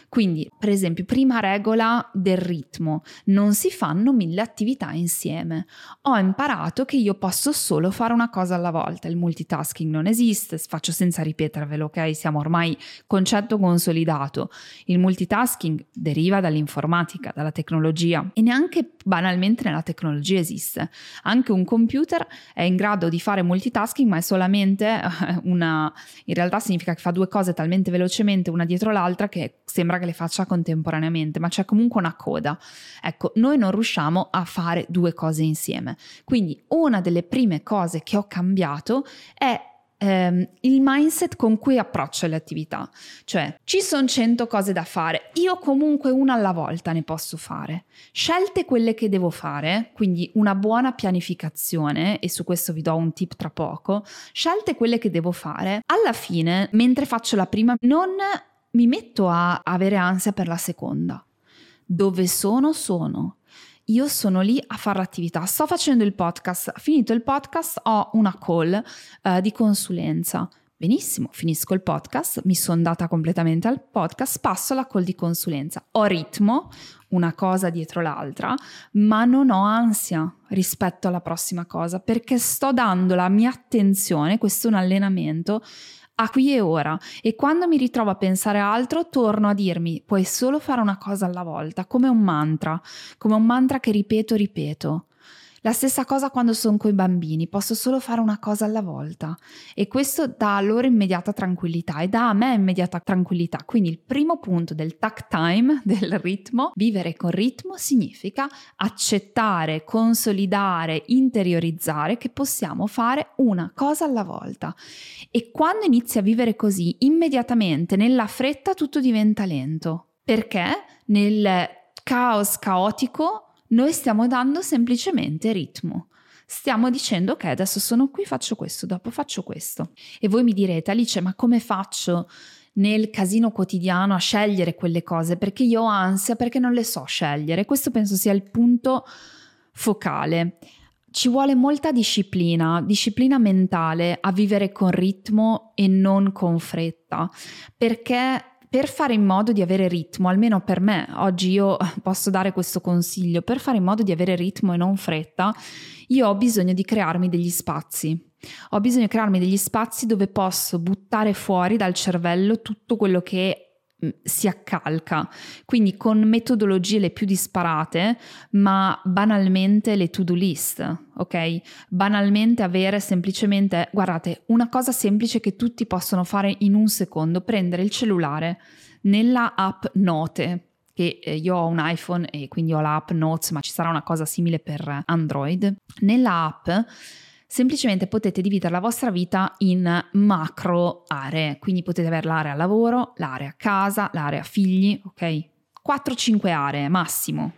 Quindi, 0.09 0.49
per 0.57 0.69
esempio, 0.69 1.03
prima 1.03 1.39
regola 1.39 2.09
del 2.13 2.37
ritmo, 2.37 3.03
non 3.25 3.53
si 3.53 3.69
fanno 3.69 4.13
mille 4.13 4.41
attività 4.41 4.91
insieme. 4.91 5.65
Ho 6.03 6.17
imparato 6.17 6.85
che 6.85 6.95
io 6.95 7.15
posso 7.15 7.51
solo 7.51 7.91
fare 7.91 8.13
una 8.13 8.29
cosa 8.29 8.55
alla 8.55 8.71
volta, 8.71 9.07
il 9.07 9.17
multitasking 9.17 9.91
non 9.91 10.07
esiste, 10.07 10.57
faccio 10.57 10.91
senza 10.91 11.21
ripetervelo, 11.23 11.85
ok? 11.85 12.15
Siamo 12.15 12.39
ormai 12.39 12.77
concetto 13.05 13.59
consolidato. 13.59 14.49
Il 14.85 14.99
multitasking 14.99 15.85
deriva 15.93 16.39
dall'informatica, 16.39 17.33
dalla 17.35 17.51
tecnologia 17.51 18.29
e 18.33 18.41
neanche 18.41 18.91
banalmente 19.03 19.63
nella 19.65 19.83
tecnologia 19.83 20.39
esiste. 20.39 20.89
Anche 21.23 21.51
un 21.51 21.65
computer 21.65 22.25
è 22.53 22.63
in 22.63 22.75
grado 22.75 23.09
di 23.09 23.19
fare 23.19 23.43
multitasking, 23.43 24.09
ma 24.09 24.17
è 24.17 24.21
solamente 24.21 25.01
una 25.43 25.93
in 26.25 26.33
realtà 26.33 26.59
significa 26.59 26.93
che 26.93 27.01
fa 27.01 27.11
due 27.11 27.27
cose 27.27 27.53
talmente 27.53 27.91
velocemente 27.91 28.49
una 28.49 28.65
dietro 28.65 28.91
l'altra 28.91 29.29
che 29.29 29.59
sembra 29.65 29.96
sembra 29.97 29.99
che 29.99 30.05
le 30.05 30.13
faccia 30.13 30.45
contemporaneamente, 30.45 31.39
ma 31.39 31.49
c'è 31.49 31.65
comunque 31.65 31.99
una 31.99 32.15
coda. 32.15 32.57
Ecco, 33.01 33.31
noi 33.35 33.57
non 33.57 33.71
riusciamo 33.71 34.29
a 34.31 34.45
fare 34.45 34.85
due 34.89 35.13
cose 35.13 35.43
insieme. 35.43 35.97
Quindi 36.23 36.63
una 36.69 37.01
delle 37.01 37.23
prime 37.23 37.63
cose 37.63 38.03
che 38.03 38.17
ho 38.17 38.27
cambiato 38.27 39.05
è 39.33 39.59
ehm, 39.97 40.47
il 40.61 40.79
mindset 40.81 41.35
con 41.35 41.57
cui 41.57 41.77
approccio 41.77 42.27
le 42.27 42.35
attività. 42.35 42.89
Cioè, 43.23 43.59
ci 43.63 43.81
sono 43.81 44.07
100 44.07 44.47
cose 44.47 44.73
da 44.73 44.83
fare, 44.83 45.31
io 45.33 45.57
comunque 45.57 46.11
una 46.11 46.33
alla 46.33 46.51
volta 46.51 46.91
ne 46.91 47.03
posso 47.03 47.37
fare. 47.37 47.85
Scelte 48.11 48.65
quelle 48.65 48.93
che 48.93 49.09
devo 49.09 49.29
fare, 49.29 49.91
quindi 49.93 50.31
una 50.35 50.55
buona 50.55 50.93
pianificazione, 50.93 52.19
e 52.19 52.29
su 52.29 52.43
questo 52.43 52.73
vi 52.73 52.81
do 52.81 52.95
un 52.95 53.13
tip 53.13 53.35
tra 53.35 53.49
poco, 53.49 54.03
scelte 54.31 54.75
quelle 54.75 54.97
che 54.97 55.09
devo 55.09 55.31
fare, 55.31 55.81
alla 55.85 56.13
fine, 56.13 56.69
mentre 56.73 57.05
faccio 57.05 57.35
la 57.35 57.47
prima, 57.47 57.75
non 57.81 58.09
mi 58.77 58.85
metto 58.85 59.27
a 59.27 59.61
avere 59.63 59.95
ansia 59.95 60.33
per 60.33 60.47
la 60.47 60.57
seconda. 60.57 61.25
Dove 61.83 62.27
sono, 62.27 62.73
sono 62.73 63.37
io 63.89 64.07
sono 64.09 64.41
lì 64.41 64.61
a 64.67 64.75
fare 64.75 64.99
l'attività, 64.99 65.45
sto 65.45 65.65
facendo 65.65 66.03
il 66.03 66.13
podcast, 66.13 66.73
finito 66.77 67.13
il 67.13 67.23
podcast 67.23 67.79
ho 67.83 68.09
una 68.13 68.37
call 68.37 68.83
uh, 69.23 69.39
di 69.39 69.53
consulenza. 69.53 70.49
Benissimo, 70.75 71.29
finisco 71.31 71.73
il 71.73 71.81
podcast, 71.81 72.41
mi 72.43 72.53
sono 72.53 72.81
data 72.81 73.07
completamente 73.07 73.69
al 73.69 73.81
podcast, 73.81 74.41
passo 74.41 74.73
alla 74.73 74.87
call 74.87 75.03
di 75.03 75.15
consulenza. 75.15 75.83
Ho 75.91 76.03
ritmo, 76.03 76.69
una 77.09 77.33
cosa 77.33 77.69
dietro 77.69 78.01
l'altra, 78.01 78.53
ma 78.91 79.23
non 79.23 79.49
ho 79.51 79.63
ansia 79.63 80.31
rispetto 80.49 81.07
alla 81.07 81.21
prossima 81.21 81.65
cosa 81.65 82.01
perché 82.01 82.37
sto 82.37 82.73
dando 82.73 83.15
la 83.15 83.29
mia 83.29 83.51
attenzione, 83.51 84.37
questo 84.37 84.67
è 84.67 84.71
un 84.71 84.75
allenamento, 84.75 85.63
a 86.19 86.29
qui 86.29 86.53
e 86.53 86.61
ora 86.61 86.97
e 87.21 87.35
quando 87.35 87.67
mi 87.67 87.77
ritrovo 87.77 88.09
a 88.09 88.15
pensare 88.15 88.59
altro 88.59 89.07
torno 89.09 89.49
a 89.49 89.53
dirmi 89.53 90.01
puoi 90.05 90.23
solo 90.23 90.59
fare 90.59 90.81
una 90.81 90.97
cosa 90.97 91.25
alla 91.25 91.43
volta, 91.43 91.85
come 91.85 92.07
un 92.07 92.19
mantra, 92.19 92.79
come 93.17 93.35
un 93.35 93.45
mantra 93.45 93.79
che 93.79 93.91
ripeto, 93.91 94.35
ripeto. 94.35 95.06
La 95.67 95.73
stessa 95.73 96.05
cosa 96.05 96.29
quando 96.29 96.53
sono 96.53 96.77
con 96.77 96.91
i 96.91 96.93
bambini, 96.93 97.49
posso 97.49 97.75
solo 97.75 97.99
fare 97.99 98.21
una 98.21 98.39
cosa 98.39 98.63
alla 98.63 98.81
volta 98.81 99.37
e 99.75 99.89
questo 99.89 100.25
dà 100.25 100.61
loro 100.61 100.87
immediata 100.87 101.33
tranquillità 101.33 101.99
e 101.99 102.07
dà 102.07 102.29
a 102.29 102.33
me 102.33 102.53
immediata 102.53 103.01
tranquillità. 103.01 103.65
Quindi 103.65 103.89
il 103.89 103.99
primo 103.99 104.39
punto 104.39 104.73
del 104.73 104.97
tac 104.97 105.27
time, 105.27 105.81
del 105.83 106.19
ritmo, 106.19 106.71
vivere 106.73 107.17
con 107.17 107.31
ritmo 107.31 107.75
significa 107.75 108.47
accettare, 108.77 109.83
consolidare, 109.83 111.03
interiorizzare 111.07 112.15
che 112.15 112.29
possiamo 112.29 112.87
fare 112.87 113.31
una 113.39 113.69
cosa 113.75 114.05
alla 114.05 114.23
volta. 114.23 114.73
E 115.29 115.51
quando 115.51 115.83
inizi 115.83 116.17
a 116.17 116.21
vivere 116.21 116.55
così, 116.55 116.95
immediatamente 116.99 117.97
nella 117.97 118.27
fretta 118.27 118.73
tutto 118.73 119.01
diventa 119.01 119.43
lento. 119.43 120.11
Perché 120.23 120.65
nel 121.07 121.67
caos 122.03 122.57
caotico 122.57 123.46
noi 123.69 123.91
stiamo 123.91 124.27
dando 124.27 124.61
semplicemente 124.61 125.51
ritmo. 125.51 126.07
Stiamo 126.45 126.89
dicendo 126.89 127.33
ok, 127.33 127.43
adesso 127.45 127.79
sono 127.79 128.09
qui, 128.09 128.23
faccio 128.23 128.55
questo, 128.55 128.85
dopo 128.85 129.11
faccio 129.11 129.43
questo. 129.43 129.91
E 130.19 130.29
voi 130.29 130.43
mi 130.43 130.53
direte, 130.53 130.91
Alice, 130.91 131.19
ma 131.19 131.33
come 131.35 131.59
faccio 131.59 132.29
nel 132.73 133.09
casino 133.09 133.51
quotidiano 133.51 134.13
a 134.13 134.19
scegliere 134.19 134.73
quelle 134.73 135.03
cose? 135.03 135.35
Perché 135.35 135.63
io 135.63 135.81
ho 135.81 135.87
ansia, 135.87 136.35
perché 136.35 136.59
non 136.59 136.71
le 136.71 136.85
so 136.85 137.03
scegliere. 137.03 137.65
Questo 137.65 137.91
penso 137.91 138.15
sia 138.15 138.31
il 138.31 138.49
punto 138.49 139.03
focale. 139.73 140.57
Ci 141.11 141.27
vuole 141.27 141.53
molta 141.53 141.91
disciplina, 141.91 142.81
disciplina 142.81 143.37
mentale 143.37 144.17
a 144.19 144.31
vivere 144.31 144.71
con 144.71 144.91
ritmo 144.91 145.71
e 145.75 145.87
non 145.87 146.31
con 146.31 146.59
fretta, 146.59 147.29
perché 147.75 148.56
per 148.77 148.87
fare 148.87 149.15
in 149.15 149.25
modo 149.25 149.53
di 149.53 149.63
avere 149.63 149.87
ritmo, 149.87 150.29
almeno 150.29 150.61
per 150.61 150.81
me, 150.81 151.07
oggi 151.15 151.49
io 151.49 151.77
posso 152.03 152.29
dare 152.29 152.51
questo 152.51 152.79
consiglio, 152.79 153.41
per 153.41 153.57
fare 153.57 153.77
in 153.77 153.83
modo 153.83 154.03
di 154.03 154.11
avere 154.11 154.35
ritmo 154.35 154.71
e 154.71 154.77
non 154.77 154.97
fretta, 154.97 155.51
io 156.09 156.27
ho 156.27 156.35
bisogno 156.35 156.73
di 156.73 156.83
crearmi 156.83 157.27
degli 157.27 157.49
spazi. 157.49 158.23
Ho 158.69 158.79
bisogno 158.79 159.05
di 159.05 159.09
crearmi 159.09 159.39
degli 159.39 159.57
spazi 159.57 160.05
dove 160.05 160.27
posso 160.27 160.77
buttare 160.77 161.33
fuori 161.33 161.75
dal 161.75 161.95
cervello 161.95 162.61
tutto 162.61 162.97
quello 162.97 163.21
che 163.21 163.66
si 164.21 164.47
accalca, 164.47 165.27
quindi 165.65 165.97
con 165.97 166.19
metodologie 166.19 166.99
le 166.99 167.09
più 167.09 167.25
disparate, 167.25 168.17
ma 168.51 168.99
banalmente 169.03 169.95
le 169.95 170.09
to-do 170.09 170.35
list, 170.35 171.03
ok? 171.15 171.61
Banalmente 171.89 172.61
avere 172.61 172.99
semplicemente, 172.99 173.89
guardate, 173.91 174.43
una 174.47 174.69
cosa 174.69 174.91
semplice 174.91 175.39
che 175.39 175.55
tutti 175.55 175.85
possono 175.87 176.23
fare 176.23 176.55
in 176.59 176.75
un 176.75 176.87
secondo, 176.87 177.41
prendere 177.41 177.81
il 177.81 177.89
cellulare 177.89 178.59
nella 179.01 179.55
app 179.55 179.85
Note, 179.93 180.67
che 180.93 181.19
eh, 181.21 181.35
io 181.35 181.55
ho 181.55 181.67
un 181.67 181.81
iPhone 181.81 182.29
e 182.29 182.47
quindi 182.47 182.73
ho 182.73 182.81
l'app 182.81 183.11
Notes, 183.11 183.51
ma 183.51 183.61
ci 183.61 183.71
sarà 183.71 183.89
una 183.89 184.03
cosa 184.03 184.25
simile 184.25 184.59
per 184.59 185.03
Android. 185.05 185.75
Nella 186.01 186.45
app 186.45 186.69
semplicemente 187.47 188.07
potete 188.07 188.41
dividere 188.41 188.73
la 188.73 188.79
vostra 188.79 189.09
vita 189.09 189.53
in 189.59 190.05
macro 190.11 191.03
aree, 191.07 191.57
quindi 191.59 191.81
potete 191.81 192.07
avere 192.07 192.27
l'area 192.27 192.53
lavoro, 192.53 193.13
l'area 193.15 193.53
casa, 193.57 194.09
l'area 194.13 194.43
figli, 194.43 195.01
ok? 195.05 195.49
4-5 195.87 196.49
aree 196.49 196.89
massimo. 196.89 197.53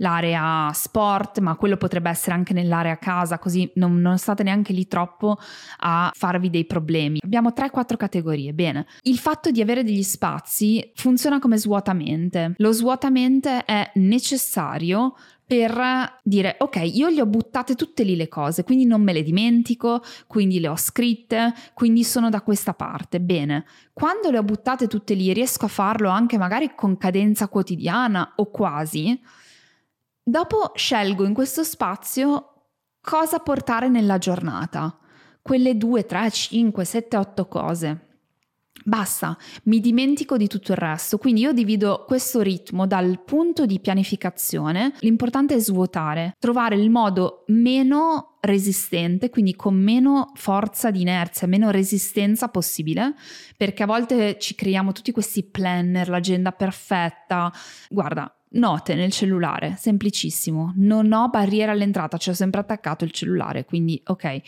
L'area 0.00 0.70
sport, 0.72 1.40
ma 1.40 1.56
quello 1.56 1.76
potrebbe 1.76 2.08
essere 2.08 2.34
anche 2.34 2.54
nell'area 2.54 2.96
casa, 2.96 3.38
così 3.38 3.70
non, 3.74 4.00
non 4.00 4.16
state 4.16 4.42
neanche 4.42 4.72
lì 4.72 4.88
troppo 4.88 5.36
a 5.80 6.10
farvi 6.14 6.48
dei 6.48 6.64
problemi. 6.64 7.18
Abbiamo 7.22 7.50
3-4 7.50 7.96
categorie. 7.98 8.54
Bene, 8.54 8.86
il 9.02 9.18
fatto 9.18 9.50
di 9.50 9.60
avere 9.60 9.84
degli 9.84 10.02
spazi 10.02 10.90
funziona 10.94 11.38
come 11.38 11.58
svuotamente. 11.58 12.54
Lo 12.56 12.72
svuotamente 12.72 13.62
è 13.66 13.90
necessario 13.96 15.14
per 15.50 16.20
dire 16.22 16.54
ok, 16.60 16.76
io 16.94 17.08
le 17.08 17.20
ho 17.20 17.26
buttate 17.26 17.74
tutte 17.74 18.04
lì 18.04 18.14
le 18.14 18.28
cose, 18.28 18.62
quindi 18.62 18.84
non 18.84 19.02
me 19.02 19.12
le 19.12 19.24
dimentico, 19.24 20.00
quindi 20.28 20.60
le 20.60 20.68
ho 20.68 20.76
scritte, 20.76 21.52
quindi 21.74 22.04
sono 22.04 22.28
da 22.30 22.40
questa 22.42 22.72
parte. 22.72 23.20
Bene, 23.20 23.64
quando 23.92 24.30
le 24.30 24.38
ho 24.38 24.44
buttate 24.44 24.86
tutte 24.86 25.14
lì 25.14 25.32
riesco 25.32 25.64
a 25.64 25.68
farlo 25.68 26.08
anche 26.08 26.38
magari 26.38 26.76
con 26.76 26.96
cadenza 26.96 27.48
quotidiana 27.48 28.34
o 28.36 28.48
quasi. 28.48 29.20
Dopo 30.22 30.70
scelgo 30.76 31.24
in 31.24 31.34
questo 31.34 31.64
spazio 31.64 32.66
cosa 33.00 33.40
portare 33.40 33.88
nella 33.88 34.18
giornata. 34.18 34.96
Quelle 35.42 35.76
2, 35.76 36.06
3, 36.06 36.30
5, 36.30 36.84
7, 36.84 37.16
8 37.16 37.48
cose. 37.48 38.09
Basta, 38.84 39.36
mi 39.64 39.78
dimentico 39.80 40.36
di 40.36 40.46
tutto 40.46 40.72
il 40.72 40.78
resto, 40.78 41.18
quindi 41.18 41.42
io 41.42 41.52
divido 41.52 42.04
questo 42.06 42.40
ritmo 42.40 42.86
dal 42.86 43.22
punto 43.24 43.66
di 43.66 43.78
pianificazione. 43.78 44.94
L'importante 45.00 45.54
è 45.54 45.58
svuotare, 45.58 46.34
trovare 46.38 46.76
il 46.76 46.88
modo 46.88 47.44
meno 47.48 48.38
resistente, 48.40 49.28
quindi 49.28 49.54
con 49.54 49.74
meno 49.74 50.32
forza 50.34 50.90
di 50.90 51.02
inerzia, 51.02 51.46
meno 51.46 51.70
resistenza 51.70 52.48
possibile, 52.48 53.14
perché 53.56 53.82
a 53.82 53.86
volte 53.86 54.38
ci 54.38 54.54
creiamo 54.54 54.92
tutti 54.92 55.12
questi 55.12 55.42
planner, 55.44 56.08
l'agenda 56.08 56.52
perfetta. 56.52 57.52
Guarda, 57.90 58.34
note 58.52 58.94
nel 58.94 59.12
cellulare, 59.12 59.74
semplicissimo, 59.76 60.72
non 60.76 61.12
ho 61.12 61.28
barriera 61.28 61.72
all'entrata, 61.72 62.16
ci 62.16 62.30
ho 62.30 62.34
sempre 62.34 62.60
attaccato 62.60 63.04
il 63.04 63.10
cellulare, 63.10 63.66
quindi 63.66 64.00
ok. 64.06 64.40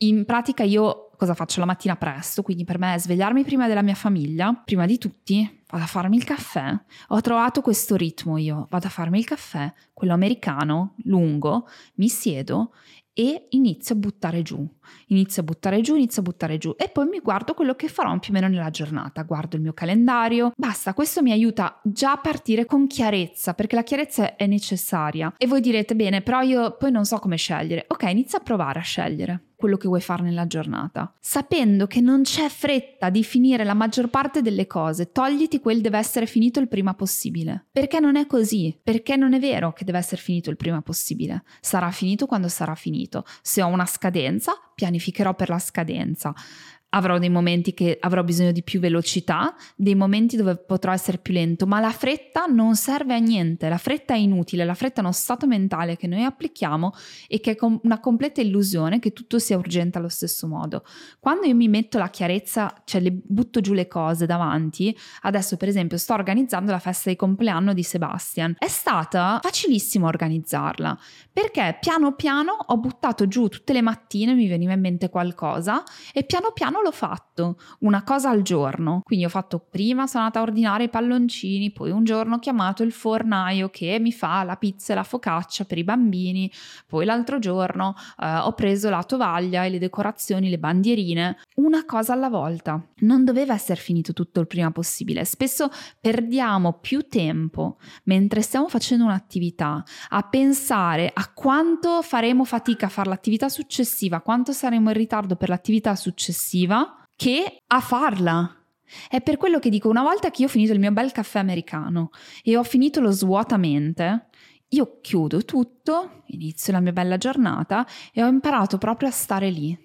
In 0.00 0.26
pratica 0.26 0.62
io 0.62 1.05
cosa 1.16 1.34
faccio 1.34 1.60
la 1.60 1.66
mattina 1.66 1.96
presto, 1.96 2.42
quindi 2.42 2.64
per 2.64 2.78
me 2.78 2.94
è 2.94 2.98
svegliarmi 2.98 3.44
prima 3.44 3.66
della 3.66 3.82
mia 3.82 3.94
famiglia, 3.94 4.52
prima 4.64 4.86
di 4.86 4.98
tutti, 4.98 5.62
vado 5.68 5.84
a 5.84 5.86
farmi 5.86 6.16
il 6.16 6.24
caffè. 6.24 6.78
Ho 7.08 7.20
trovato 7.20 7.60
questo 7.60 7.96
ritmo 7.96 8.36
io, 8.38 8.66
vado 8.70 8.86
a 8.86 8.90
farmi 8.90 9.18
il 9.18 9.24
caffè, 9.24 9.72
quello 9.92 10.12
americano, 10.12 10.94
lungo, 11.04 11.68
mi 11.94 12.08
siedo 12.08 12.72
e 13.18 13.46
inizio 13.50 13.94
a 13.94 13.98
buttare 13.98 14.42
giù, 14.42 14.68
inizio 15.06 15.40
a 15.40 15.44
buttare 15.46 15.80
giù, 15.80 15.94
inizio 15.94 16.20
a 16.20 16.24
buttare 16.24 16.58
giù 16.58 16.74
e 16.76 16.90
poi 16.90 17.06
mi 17.06 17.20
guardo 17.20 17.54
quello 17.54 17.74
che 17.74 17.88
farò 17.88 18.16
più 18.18 18.30
o 18.30 18.34
meno 18.34 18.46
nella 18.46 18.68
giornata, 18.68 19.22
guardo 19.22 19.56
il 19.56 19.62
mio 19.62 19.72
calendario, 19.72 20.52
basta, 20.54 20.92
questo 20.92 21.22
mi 21.22 21.32
aiuta 21.32 21.80
già 21.82 22.12
a 22.12 22.18
partire 22.18 22.66
con 22.66 22.86
chiarezza, 22.86 23.54
perché 23.54 23.74
la 23.74 23.84
chiarezza 23.84 24.36
è 24.36 24.46
necessaria. 24.46 25.32
E 25.38 25.46
voi 25.46 25.62
direte, 25.62 25.96
bene, 25.96 26.20
però 26.20 26.42
io 26.42 26.76
poi 26.76 26.90
non 26.90 27.06
so 27.06 27.18
come 27.18 27.36
scegliere. 27.36 27.86
Ok, 27.88 28.02
inizia 28.02 28.38
a 28.38 28.42
provare 28.42 28.80
a 28.80 28.82
scegliere 28.82 29.45
quello 29.56 29.76
che 29.76 29.88
vuoi 29.88 30.00
fare 30.00 30.22
nella 30.22 30.46
giornata, 30.46 31.12
sapendo 31.18 31.86
che 31.86 32.00
non 32.00 32.22
c'è 32.22 32.48
fretta 32.48 33.08
di 33.10 33.24
finire 33.24 33.64
la 33.64 33.74
maggior 33.74 34.08
parte 34.08 34.42
delle 34.42 34.66
cose, 34.66 35.10
togliti 35.10 35.60
quel 35.60 35.80
deve 35.80 35.98
essere 35.98 36.26
finito 36.26 36.60
il 36.60 36.68
prima 36.68 36.94
possibile. 36.94 37.66
Perché 37.72 37.98
non 37.98 38.16
è 38.16 38.26
così? 38.26 38.78
Perché 38.82 39.16
non 39.16 39.32
è 39.32 39.40
vero 39.40 39.72
che 39.72 39.84
deve 39.84 39.98
essere 39.98 40.20
finito 40.20 40.50
il 40.50 40.56
prima 40.56 40.82
possibile. 40.82 41.42
Sarà 41.60 41.90
finito 41.90 42.26
quando 42.26 42.48
sarà 42.48 42.74
finito. 42.74 43.24
Se 43.42 43.62
ho 43.62 43.66
una 43.66 43.86
scadenza, 43.86 44.52
pianificherò 44.74 45.34
per 45.34 45.48
la 45.48 45.58
scadenza 45.58 46.34
avrò 46.96 47.18
dei 47.18 47.28
momenti 47.28 47.74
che 47.74 47.98
avrò 48.00 48.24
bisogno 48.24 48.52
di 48.52 48.62
più 48.62 48.80
velocità, 48.80 49.54
dei 49.76 49.94
momenti 49.94 50.36
dove 50.36 50.56
potrò 50.56 50.92
essere 50.92 51.18
più 51.18 51.34
lento, 51.34 51.66
ma 51.66 51.78
la 51.78 51.90
fretta 51.90 52.46
non 52.46 52.74
serve 52.74 53.14
a 53.14 53.18
niente, 53.18 53.68
la 53.68 53.76
fretta 53.76 54.14
è 54.14 54.16
inutile, 54.16 54.64
la 54.64 54.74
fretta 54.74 55.00
è 55.00 55.04
uno 55.04 55.12
stato 55.12 55.46
mentale 55.46 55.96
che 55.96 56.06
noi 56.06 56.24
applichiamo 56.24 56.92
e 57.28 57.40
che 57.40 57.52
è 57.52 57.56
una 57.82 58.00
completa 58.00 58.40
illusione 58.40 58.98
che 58.98 59.12
tutto 59.12 59.38
sia 59.38 59.58
urgente 59.58 59.98
allo 59.98 60.08
stesso 60.08 60.46
modo. 60.46 60.84
Quando 61.20 61.46
io 61.46 61.54
mi 61.54 61.68
metto 61.68 61.98
la 61.98 62.08
chiarezza, 62.08 62.74
cioè 62.84 63.02
le 63.02 63.12
butto 63.12 63.60
giù 63.60 63.74
le 63.74 63.88
cose 63.88 64.24
davanti, 64.24 64.96
adesso 65.22 65.56
per 65.58 65.68
esempio 65.68 65.98
sto 65.98 66.14
organizzando 66.14 66.70
la 66.70 66.78
festa 66.78 67.10
di 67.10 67.16
compleanno 67.16 67.74
di 67.74 67.82
Sebastian, 67.82 68.54
è 68.58 68.68
stata 68.68 69.38
facilissimo 69.42 70.06
organizzarla 70.06 70.98
perché 71.30 71.76
piano 71.78 72.14
piano 72.14 72.52
ho 72.52 72.78
buttato 72.78 73.28
giù 73.28 73.48
tutte 73.48 73.74
le 73.74 73.82
mattine, 73.82 74.32
mi 74.32 74.48
veniva 74.48 74.72
in 74.72 74.80
mente 74.80 75.10
qualcosa 75.10 75.82
e 76.14 76.24
piano 76.24 76.52
piano 76.52 76.80
l'ho 76.86 76.92
fatto, 76.92 77.58
una 77.80 78.02
cosa 78.02 78.30
al 78.30 78.42
giorno. 78.42 79.00
Quindi 79.02 79.24
ho 79.24 79.28
fatto 79.28 79.58
prima, 79.58 80.06
sono 80.06 80.24
andata 80.24 80.40
a 80.40 80.48
ordinare 80.48 80.84
i 80.84 80.88
palloncini, 80.88 81.72
poi 81.72 81.90
un 81.90 82.04
giorno 82.04 82.36
ho 82.36 82.38
chiamato 82.38 82.82
il 82.82 82.92
fornaio 82.92 83.68
che 83.68 83.98
mi 84.00 84.12
fa 84.12 84.42
la 84.44 84.56
pizza 84.56 84.92
e 84.92 84.96
la 84.96 85.02
focaccia 85.02 85.64
per 85.64 85.78
i 85.78 85.84
bambini, 85.84 86.50
poi 86.86 87.04
l'altro 87.04 87.38
giorno 87.38 87.94
eh, 88.20 88.36
ho 88.36 88.52
preso 88.52 88.88
la 88.88 89.02
tovaglia 89.02 89.64
e 89.64 89.70
le 89.70 89.78
decorazioni, 89.78 90.48
le 90.48 90.58
bandierine, 90.58 91.38
una 91.56 91.84
cosa 91.84 92.12
alla 92.12 92.28
volta. 92.28 92.80
Non 92.98 93.24
doveva 93.24 93.54
essere 93.54 93.80
finito 93.80 94.12
tutto 94.12 94.40
il 94.40 94.46
prima 94.46 94.70
possibile. 94.70 95.24
Spesso 95.24 95.70
perdiamo 96.00 96.74
più 96.74 97.06
tempo 97.08 97.78
mentre 98.04 98.42
stiamo 98.42 98.68
facendo 98.68 99.04
un'attività 99.04 99.82
a 100.10 100.22
pensare 100.22 101.10
a 101.12 101.30
quanto 101.32 102.02
faremo 102.02 102.44
fatica 102.44 102.86
a 102.86 102.90
fare 102.90 103.08
l'attività 103.08 103.48
successiva, 103.48 104.20
quanto 104.20 104.52
saremo 104.52 104.90
in 104.90 104.96
ritardo 104.96 105.36
per 105.36 105.48
l'attività 105.48 105.94
successiva, 105.96 106.65
che 107.16 107.62
a 107.66 107.80
farla. 107.80 108.50
È 109.08 109.20
per 109.20 109.36
quello 109.36 109.58
che 109.58 109.68
dico, 109.68 109.88
una 109.88 110.02
volta 110.02 110.30
che 110.30 110.42
io 110.42 110.48
ho 110.48 110.50
finito 110.50 110.72
il 110.72 110.78
mio 110.78 110.92
bel 110.92 111.12
caffè 111.12 111.38
americano 111.38 112.10
e 112.42 112.56
ho 112.56 112.62
finito 112.62 113.00
lo 113.00 113.10
svuotamente, 113.10 114.28
io 114.68 114.98
chiudo 115.00 115.44
tutto, 115.44 116.22
inizio 116.26 116.72
la 116.72 116.80
mia 116.80 116.92
bella 116.92 117.16
giornata 117.16 117.86
e 118.12 118.22
ho 118.22 118.26
imparato 118.28 118.78
proprio 118.78 119.08
a 119.08 119.12
stare 119.12 119.50
lì. 119.50 119.76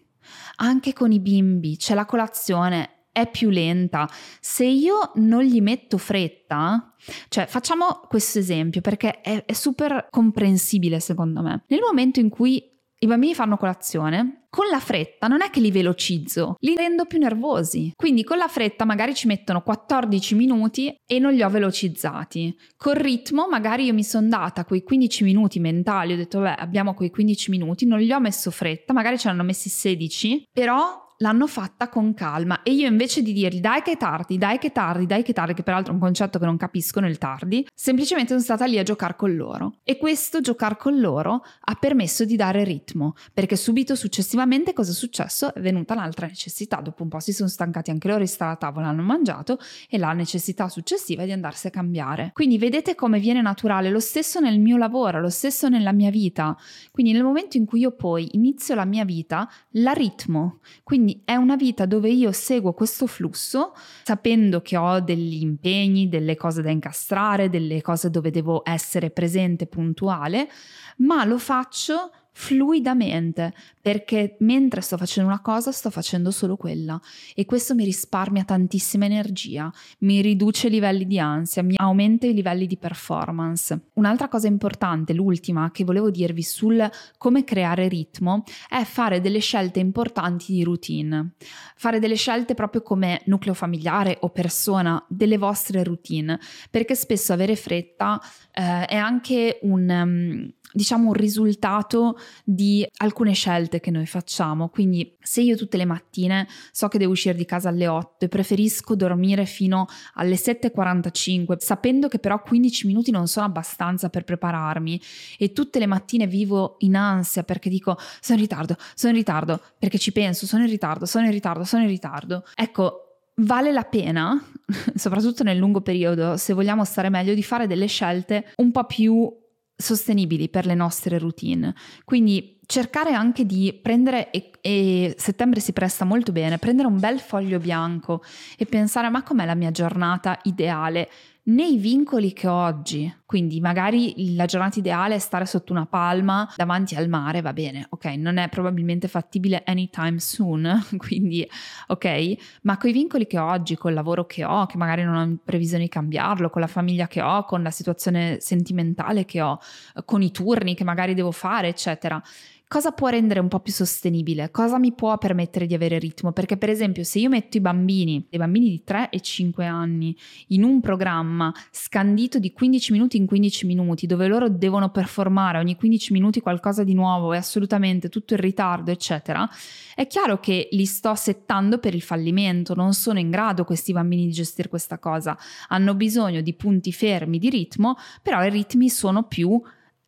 Anche 0.58 0.94
con 0.94 1.12
i 1.12 1.20
bimbi, 1.20 1.78
c'è 1.78 1.94
la 1.96 2.06
colazione, 2.06 3.06
è 3.12 3.30
più 3.30 3.50
lenta. 3.50 4.08
Se 4.40 4.66
io 4.66 5.12
non 5.16 5.44
gli 5.44 5.62
metto 5.62 5.98
fretta, 5.98 6.94
cioè 7.30 7.46
facciamo 7.48 8.02
questo 8.08 8.40
esempio 8.40 8.82
perché 8.82 9.22
è, 9.22 9.46
è 9.46 9.54
super 9.54 10.08
comprensibile 10.10 11.00
secondo 11.00 11.42
me. 11.42 11.64
Nel 11.68 11.82
momento 11.82 12.20
in 12.20 12.30
cui 12.30 12.64
i 13.00 13.08
bambini 13.08 13.34
fanno 13.34 13.58
colazione, 13.58 14.41
con 14.52 14.68
la 14.68 14.82
fretta 14.82 15.28
non 15.28 15.42
è 15.42 15.50
che 15.50 15.62
li 15.62 15.72
velocizzo, 15.72 16.58
li 16.60 16.76
rendo 16.76 17.06
più 17.06 17.18
nervosi. 17.18 17.94
Quindi 17.96 18.26
con 18.26 18.38
la 18.38 18.50
fretta 18.50 18.84
magari 18.84 19.16
ci 19.16 19.26
mettono 19.26 19.64
14 19.64 20.36
minuti 20.36 20.94
e 21.08 21.20
non 21.20 21.32
li 21.32 21.42
ho 21.42 21.50
velocizzati. 21.50 22.54
Col 22.76 22.96
ritmo 22.96 23.48
magari 23.48 23.86
io 23.86 23.94
mi 23.94 24.04
sono 24.04 24.28
data 24.28 24.66
quei 24.66 24.84
15 24.84 25.24
minuti 25.24 25.60
mentali, 25.62 26.14
ho 26.14 26.18
detto 26.18 26.42
beh 26.42 26.56
abbiamo 26.56 26.94
quei 26.94 27.10
15 27.10 27.50
minuti, 27.50 27.86
non 27.86 28.00
gli 28.00 28.12
ho 28.12 28.20
messo 28.20 28.52
fretta, 28.52 28.92
magari 28.92 29.18
ce 29.18 29.30
l'hanno 29.30 29.44
messi 29.44 29.70
16, 29.70 30.50
però 30.52 31.10
l'hanno 31.22 31.48
fatta 31.48 31.88
con 31.90 32.14
calma 32.14 32.64
e 32.64 32.74
io 32.74 32.88
invece 32.88 33.22
di 33.22 33.34
dirgli 33.34 33.60
dai 33.60 33.82
che 33.82 33.96
tardi, 33.96 34.38
dai 34.38 34.58
che 34.58 34.72
tardi, 34.72 35.06
dai 35.06 35.24
che 35.24 35.34
tardi, 35.34 35.54
che 35.54 35.64
peraltro 35.64 35.92
è 35.92 35.96
un 35.96 36.02
concetto 36.02 36.38
che 36.38 36.46
non 36.46 36.58
capiscono 36.58 37.08
il 37.08 37.18
tardi, 37.18 37.66
semplicemente 37.74 38.30
sono 38.30 38.42
stata 38.42 38.66
lì 38.66 38.78
a 38.78 38.84
giocare 38.84 39.16
con 39.16 39.36
loro. 39.36 39.78
E 39.84 39.98
questo 39.98 40.42
giocare 40.42 40.78
con 40.78 41.00
loro 41.00 41.44
ha 41.62 41.76
permesso 41.76 42.26
di 42.26 42.36
dare 42.36 42.64
ritmo, 42.64 43.14
perché 43.34 43.56
subito 43.56 43.96
successivamente 43.96 44.74
cosa 44.74 44.92
è 44.92 44.94
successo? 44.94 45.54
È 45.54 45.62
venuta 45.62 45.96
l'altra 45.96 46.28
necessità, 46.28 46.78
dopo 46.82 47.04
un 47.04 47.10
po' 47.10 47.20
si 47.20 47.34
sono 47.34 47.50
stancati 47.50 47.92
anche 47.92 48.08
loro, 48.08 48.26
stare 48.26 48.54
a 48.54 48.56
tavola, 48.56 48.88
hanno 48.88 49.04
mangiato 49.04 49.60
e 49.90 49.98
la 49.98 50.14
necessità 50.14 50.70
successiva 50.70 51.24
è 51.24 51.26
di 51.26 51.32
andarsi 51.32 51.68
a 51.68 51.70
cambiare. 51.70 52.32
Quindi 52.34 52.58
vedete 52.58 52.96
come 52.96 53.20
viene 53.20 53.42
naturale, 53.42 53.90
lo 53.90 54.00
stesso 54.00 54.40
nel 54.40 54.60
mio 54.60 54.78
lavoro, 54.78 55.20
lo 55.20 55.30
stesso 55.30 55.70
nella 55.70 55.92
mia 55.92 56.10
vita. 56.10 56.58
Quindi 56.92 57.12
nel 57.12 57.24
momento 57.24 57.58
in 57.58 57.66
cui 57.66 57.82
io 57.82 57.92
poi 57.92 58.30
inizio 58.34 58.76
la 58.76 58.86
mia 58.86 59.06
vita, 59.06 59.50
la 59.72 59.92
ritmo. 59.92 60.60
Quindi 60.84 61.11
quindi 61.12 61.22
è 61.26 61.36
una 61.36 61.56
vita 61.56 61.86
dove 61.86 62.10
io 62.10 62.32
seguo 62.32 62.74
questo 62.74 63.08
flusso 63.08 63.74
sapendo 64.04 64.62
che 64.62 64.78
ho 64.78 65.00
degli 65.02 65.42
impegni, 65.42 66.08
delle 66.08 66.36
cose 66.36 66.62
da 66.62 66.70
incastrare, 66.70 67.50
delle 67.50 67.82
cose 67.82 68.10
dove 68.10 68.32
devo 68.32 68.62
essere 68.64 69.10
presente, 69.10 69.68
puntuale, 69.68 70.48
ma 70.98 71.26
lo 71.26 71.38
faccio 71.38 72.12
fluidamente, 72.34 73.54
perché 73.82 74.38
mentre 74.40 74.82
sto 74.82 74.98
facendo 74.98 75.30
una 75.30 75.42
cosa 75.42 75.72
sto 75.72 75.90
facendo 75.90 76.32
solo 76.32 76.56
quella 76.56 77.00
e 77.36 77.46
questo 77.46 77.76
mi 77.76 77.84
risparmia 77.84 78.44
tantissima 78.44 79.06
energia, 79.06 79.72
mi 80.00 80.22
riduce 80.22 80.68
i 80.68 80.70
livelli 80.70 81.06
di 81.06 81.20
ansia, 81.20 81.62
mi 81.62 81.76
aumenta 81.78 82.28
i 82.28 82.34
livelli 82.34 82.68
di 82.68 82.78
performance. 82.78 83.88
Un'altra 83.94 84.28
cosa 84.28 84.48
importante, 84.48 85.14
l'ultima 85.14 85.72
che 85.72 85.84
volevo 85.84 86.10
dirvi 86.10 86.42
sul 86.42 86.90
come 87.18 87.44
creare 87.44 87.88
ritmo, 87.88 88.44
è 88.70 88.84
fare 88.84 89.20
delle 89.20 89.40
scelte 89.40 89.80
importanti 89.80 90.54
di 90.54 90.64
routine, 90.64 91.34
fare 91.76 92.00
delle 92.00 92.16
scelte 92.16 92.54
proprio 92.54 92.82
come 92.82 93.22
nucleo 93.26 93.54
familiare 93.54 94.18
o 94.22 94.30
persona 94.30 95.04
delle 95.10 95.38
vostre 95.38 95.84
routine, 95.84 96.40
perché 96.70 96.96
spesso 96.96 97.34
avere 97.34 97.56
fretta 97.56 98.20
eh, 98.54 98.86
è 98.86 98.96
anche 98.96 99.60
un... 99.64 99.90
Um, 99.90 100.54
diciamo 100.74 101.08
un 101.08 101.14
risultato 101.14 102.18
di 102.44 102.88
alcune 102.98 103.34
scelte 103.34 103.80
che 103.80 103.92
noi 103.92 104.06
facciamo. 104.06 104.70
Quindi 104.70 105.16
se 105.20 105.42
io 105.42 105.56
tutte 105.56 105.78
le 105.78 105.86
mattine 105.86 106.48
so 106.72 106.88
che 106.88 106.98
devo 106.98 107.12
uscire 107.12 107.36
di 107.36 107.46
casa 107.46 107.70
alle 107.70 107.88
8 107.88 108.26
e 108.26 108.28
preferisco 108.30 108.96
dormire 108.96 109.46
fino 109.46 109.88
alle 110.16 110.36
7.45, 110.36 111.58
sapendo 111.58 112.08
che 112.08 112.20
però 112.20 112.42
15 112.42 112.88
minuti 112.88 113.12
non 113.12 113.28
sono 113.28 113.46
abbastanza 113.46 114.10
per 114.10 114.24
prepararmi 114.24 115.02
e 115.38 115.52
tutte 115.52 115.80
le 115.80 115.88
mattine 115.88 116.28
vivo 116.28 116.76
in 116.80 116.96
ansia 116.96 117.44
perché 117.44 117.70
dico 117.70 117.98
sono 118.20 118.38
in 118.40 118.46
ritardo, 118.46 118.76
sono 118.96 119.12
in 119.12 119.20
ritardo, 119.20 119.62
perché 119.78 119.98
ci 119.98 120.12
penso, 120.12 120.46
sono 120.46 120.64
in 120.64 120.70
ritardo, 120.70 121.06
sono 121.06 121.26
in 121.26 121.32
ritardo, 121.32 121.64
sono 121.64 121.84
in 121.84 121.90
ritardo. 121.90 122.46
Ecco, 122.56 123.11
vale 123.36 123.72
la 123.72 123.84
pena, 123.84 124.40
soprattutto 124.96 125.44
nel 125.44 125.58
lungo 125.58 125.82
periodo, 125.82 126.38
se 126.38 126.54
vogliamo 126.54 126.86
stare 126.86 127.10
meglio, 127.10 127.34
di 127.34 127.44
fare 127.44 127.68
delle 127.68 127.88
scelte 127.88 128.54
un 128.58 128.72
po' 128.72 128.86
più 128.86 129.32
sostenibili 129.76 130.50
per 130.50 130.66
le 130.66 130.76
nostre 130.76 131.18
routine. 131.18 131.74
Quindi 132.04 132.60
cercare 132.72 133.12
anche 133.12 133.46
di 133.46 133.78
prendere, 133.80 134.32
e, 134.32 134.52
e, 134.62 135.14
settembre 135.18 135.60
si 135.60 135.74
presta 135.74 136.06
molto 136.06 136.32
bene, 136.32 136.58
prendere 136.58 136.88
un 136.88 137.00
bel 137.00 137.20
foglio 137.20 137.60
bianco 137.60 138.24
e 138.58 138.66
pensare 138.66 139.10
ma 139.10 139.24
com'è 139.24 139.46
la 139.46 139.56
mia 139.56 139.72
giornata 139.72 140.40
ideale 140.44 141.10
nei 141.44 141.78
vincoli 141.78 142.32
che 142.32 142.48
ho 142.48 142.54
oggi. 142.54 143.14
Quindi 143.26 143.60
magari 143.60 144.36
la 144.36 144.46
giornata 144.46 144.80
ideale 144.80 145.16
è 145.16 145.20
stare 145.20 145.46
sotto 145.46 145.74
una 145.74 145.86
palma 145.86 146.50
davanti 146.56 146.96
al 146.96 147.10
mare, 147.10 147.42
va 147.42 147.52
bene, 147.52 147.88
ok, 147.90 148.06
non 148.16 148.38
è 148.38 148.48
probabilmente 148.48 149.10
fattibile 149.10 149.64
anytime 149.66 150.20
soon, 150.20 150.86
quindi 150.96 151.46
ok, 151.88 152.60
ma 152.62 152.78
con 152.78 152.90
i 152.90 152.94
vincoli 152.94 153.28
che 153.28 153.38
ho 153.38 153.50
oggi, 153.50 153.76
col 153.76 153.94
lavoro 153.94 154.26
che 154.26 154.46
ho, 154.46 154.66
che 154.66 154.78
magari 154.78 155.04
non 155.04 155.16
ho 155.16 155.38
previsione 155.44 155.84
di 155.84 155.90
cambiarlo, 155.90 156.50
con 156.50 156.62
la 156.62 156.68
famiglia 156.68 157.08
che 157.08 157.22
ho, 157.22 157.44
con 157.44 157.64
la 157.64 157.72
situazione 157.72 158.38
sentimentale 158.40 159.26
che 159.26 159.42
ho, 159.42 159.60
con 160.06 160.22
i 160.22 160.32
turni 160.32 160.74
che 160.74 160.86
magari 160.86 161.14
devo 161.14 161.32
fare, 161.32 161.68
eccetera 161.68 162.22
cosa 162.72 162.94
può 162.94 163.10
rendere 163.10 163.42
un 163.42 163.50
po' 163.50 163.60
più 163.60 163.74
sostenibile? 163.74 164.50
Cosa 164.50 164.80
mi 164.80 164.94
può 164.94 165.18
permettere 165.18 165.66
di 165.66 165.74
avere 165.74 166.00
ritmo? 166.00 166.32
Perché 166.32 166.56
per 166.56 166.70
esempio 166.70 167.04
se 167.04 167.20
io 167.20 167.28
metto 167.28 167.58
i 167.58 167.60
bambini, 167.60 168.26
i 168.30 168.38
bambini 168.38 168.70
di 168.70 168.82
3 168.86 169.10
e 169.10 169.20
5 169.20 169.66
anni, 169.66 170.16
in 170.48 170.64
un 170.64 170.80
programma 170.80 171.54
scandito 171.70 172.40
di 172.40 172.54
15 172.54 172.94
minuti 172.94 173.18
in 173.18 173.26
15 173.26 173.66
minuti, 173.66 174.08
dove 174.08 174.26
loro 174.28 174.48
devono 174.48 174.90
performare 174.90 175.58
ogni 175.58 175.76
15 175.76 176.14
minuti 176.14 176.40
qualcosa 176.40 176.86
di 176.86 176.94
nuovo 176.94 177.34
e 177.34 177.38
assolutamente 177.38 178.08
tutto 178.08 178.36
in 178.36 178.40
ritardo, 178.40 178.90
eccetera, 178.90 179.50
è 179.94 180.08
chiaro 180.08 180.40
che 180.40 180.70
li 180.72 180.86
sto 180.86 181.14
settando 181.14 181.78
per 181.78 181.94
il 181.94 182.02
fallimento, 182.02 182.74
non 182.74 182.94
sono 182.94 183.20
in 183.20 183.32
grado 183.32 183.66
questi 183.66 183.92
bambini 183.92 184.28
di 184.28 184.32
gestire 184.32 184.70
questa 184.70 184.98
cosa, 184.98 185.38
hanno 185.68 185.94
bisogno 185.94 186.40
di 186.40 186.54
punti 186.54 186.94
fermi 186.94 187.38
di 187.38 187.50
ritmo, 187.50 187.98
però 188.22 188.42
i 188.46 188.50
ritmi 188.50 188.88
sono 188.88 189.24
più 189.24 189.62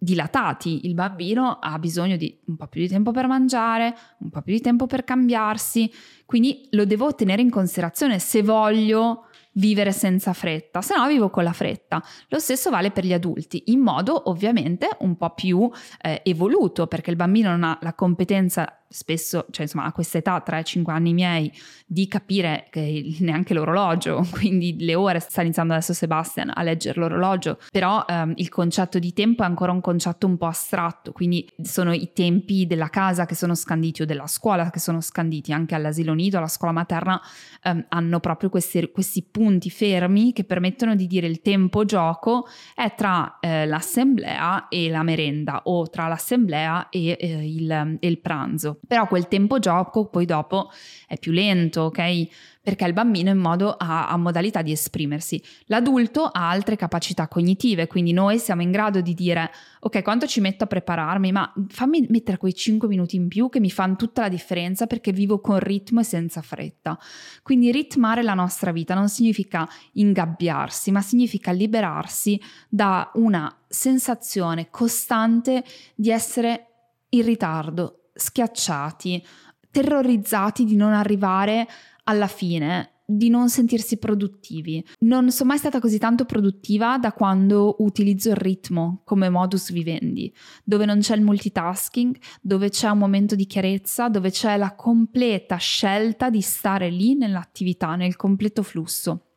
dilatati, 0.04 0.86
il 0.86 0.94
bambino 0.94 1.60
ha 1.62 1.80
bisogno 1.80 2.18
di 2.18 2.38
un 2.48 2.58
po' 2.58 2.68
più 2.68 2.82
di 2.82 2.90
tempo 2.90 3.12
per 3.12 3.28
mangiare, 3.28 3.96
un 4.20 4.30
po' 4.30 4.42
più 4.42 4.54
di 4.54 4.62
tempo 4.62 4.86
per 4.86 5.04
cambiarsi, 5.04 5.92
quindi 6.26 6.68
lo 6.72 6.86
devo 6.86 7.16
tenere 7.16 7.42
in 7.42 7.50
considerazione 7.50 8.20
se 8.20 8.44
voglio 8.44 9.28
vivere 9.54 9.92
senza 9.92 10.34
fretta, 10.34 10.82
se 10.82 10.96
no 10.98 11.08
vivo 11.08 11.30
con 11.30 11.44
la 11.44 11.54
fretta. 11.54 12.04
Lo 12.30 12.40
stesso 12.40 12.70
vale 12.70 12.92
per 12.92 13.06
gli 13.06 13.14
adulti, 13.14 13.64
in 13.68 13.80
modo 13.80 14.30
ovviamente 14.30 14.90
un 15.00 15.16
po' 15.16 15.34
più 15.34 15.70
eh, 16.02 16.22
evoluto, 16.26 16.88
perché 16.88 17.10
il 17.10 17.16
bambino 17.16 17.50
non 17.52 17.64
ha 17.64 17.78
la 17.82 17.94
competenza 17.94 18.83
spesso, 18.94 19.48
cioè 19.50 19.64
insomma 19.64 19.86
a 19.86 19.92
questa 19.92 20.20
età, 20.20 20.42
3-5 20.46 20.92
anni 20.92 21.14
miei, 21.14 21.52
di 21.86 22.08
capire 22.08 22.68
che 22.70 23.16
neanche 23.20 23.54
l'orologio, 23.54 24.26
quindi 24.32 24.76
le 24.80 24.96
ore, 24.96 25.20
sta 25.20 25.42
iniziando 25.42 25.74
adesso 25.74 25.94
Sebastian 25.94 26.52
a 26.54 26.62
leggere 26.62 27.00
l'orologio, 27.00 27.58
però 27.72 28.06
ehm, 28.08 28.34
il 28.36 28.50
concetto 28.50 29.00
di 29.00 29.14
tempo 29.14 29.44
è 29.44 29.46
ancora 29.46 29.72
un 29.72 29.82
concetto 29.82 30.28
un 30.28 30.38
po' 30.38 30.46
astratto, 30.46 31.12
quindi 31.12 31.48
sono 31.62 31.92
i 31.92 32.12
tempi 32.14 32.68
della 32.68 32.90
casa 32.90 33.26
che 33.26 33.36
sono 33.36 33.56
scanditi 33.56 34.04
o 34.04 34.06
della 34.06 34.28
scuola 34.28 34.70
che 34.70 34.80
sono 34.80 35.02
scanditi, 35.02 35.52
anche 35.52 35.76
all'asilo 35.76 36.14
nido, 36.14 36.38
alla 36.38 36.48
scuola 36.48 36.74
materna 36.74 37.20
ehm, 37.64 37.86
hanno 37.90 38.20
proprio 38.20 38.50
questi, 38.50 38.92
questi, 38.92 39.24
punti 39.24 39.70
fermi 39.70 40.34
che 40.34 40.44
permettono 40.44 40.96
di 40.96 41.08
dire 41.08 41.28
il 41.28 41.42
tempo 41.42 41.86
gioco 41.86 42.46
è 42.76 42.94
tra 42.96 43.40
eh, 43.40 43.66
l'assemblea 43.66 44.68
e 44.68 44.90
la 44.90 45.02
merenda 45.02 45.62
o 45.66 45.90
tra 45.90 46.08
l'assemblea 46.08 46.90
e 46.90 47.18
eh, 47.20 47.48
il, 47.48 47.98
il 48.00 48.20
pranzo. 48.20 48.80
Però 48.86 49.08
quel 49.08 49.28
tempo 49.28 49.60
gioco 49.60 50.08
poi 50.08 50.26
dopo 50.26 50.70
è 51.08 51.18
più 51.18 51.32
lento, 51.32 51.84
ok? 51.84 52.28
Perché 52.62 52.86
il 52.86 52.94
bambino 52.94 53.30
in 53.30 53.38
modo 53.38 53.76
ha, 53.78 54.10
ha, 54.10 54.18
modalità 54.18 54.62
di 54.62 54.72
esprimersi. 54.72 55.42
L'adulto 55.66 56.26
ha 56.26 56.50
altre 56.50 56.76
capacità 56.76 57.28
cognitive, 57.28 57.88
quindi 57.88 58.12
noi 58.12 58.40
siamo 58.40 58.62
in 58.62 58.72
grado 58.72 59.02
di 59.02 59.14
dire 59.14 59.50
ok, 59.80 60.02
quanto 60.02 60.28
ci 60.28 60.42
metto 60.42 60.66
a 60.66 60.68
prepararmi, 60.68 61.32
ma 61.32 61.54
fammi 61.70 62.08
mettere 62.10 62.38
quei 62.38 62.54
5 62.54 62.88
minuti 62.88 63.16
in 63.16 63.28
più 63.28 63.50
che 63.50 63.60
mi 63.60 63.72
fanno 63.72 63.96
tutta 63.96 64.22
la 64.22 64.30
differenza 64.30 64.86
perché 64.86 65.12
vivo 65.12 65.40
con 65.40 65.60
ritmo 65.60 66.02
e 66.02 66.04
senza 66.04 66.42
fretta. 66.42 66.98
Quindi 67.42 67.72
ritmare 67.72 68.22
la 68.22 68.34
nostra 68.34 68.72
vita 68.72 68.94
non 68.94 69.08
significa 69.08 69.68
ingabbiarsi, 69.94 70.92
ma 70.92 71.02
significa 71.02 71.52
liberarsi 71.52 72.40
da 72.70 73.10
una 73.16 73.54
sensazione 73.68 74.70
costante 74.70 75.64
di 75.96 76.12
essere 76.12 76.68
in 77.10 77.24
ritardo, 77.24 78.03
schiacciati, 78.14 79.24
terrorizzati 79.72 80.66
di 80.66 80.76
non 80.76 80.94
arrivare 80.94 81.68
alla 82.04 82.28
fine, 82.28 82.94
di 83.06 83.30
non 83.30 83.50
sentirsi 83.50 83.98
produttivi. 83.98 84.86
Non 85.00 85.32
sono 85.32 85.50
mai 85.50 85.58
stata 85.58 85.80
così 85.80 85.98
tanto 85.98 86.26
produttiva 86.26 86.98
da 86.98 87.12
quando 87.12 87.76
utilizzo 87.80 88.30
il 88.30 88.36
ritmo 88.36 89.02
come 89.04 89.30
modus 89.30 89.72
vivendi, 89.72 90.34
dove 90.64 90.86
non 90.86 91.00
c'è 91.00 91.16
il 91.16 91.22
multitasking, 91.22 92.16
dove 92.42 92.70
c'è 92.70 92.90
un 92.90 92.98
momento 92.98 93.36
di 93.36 93.46
chiarezza, 93.46 94.10
dove 94.10 94.32
c'è 94.32 94.58
la 94.58 94.76
completa 94.76 95.58
scelta 95.58 96.30
di 96.30 96.42
stare 96.42 96.90
lì 96.90 97.16
nell'attività, 97.16 97.96
nel 97.96 98.16
completo 98.16 98.64
flusso 98.64 99.28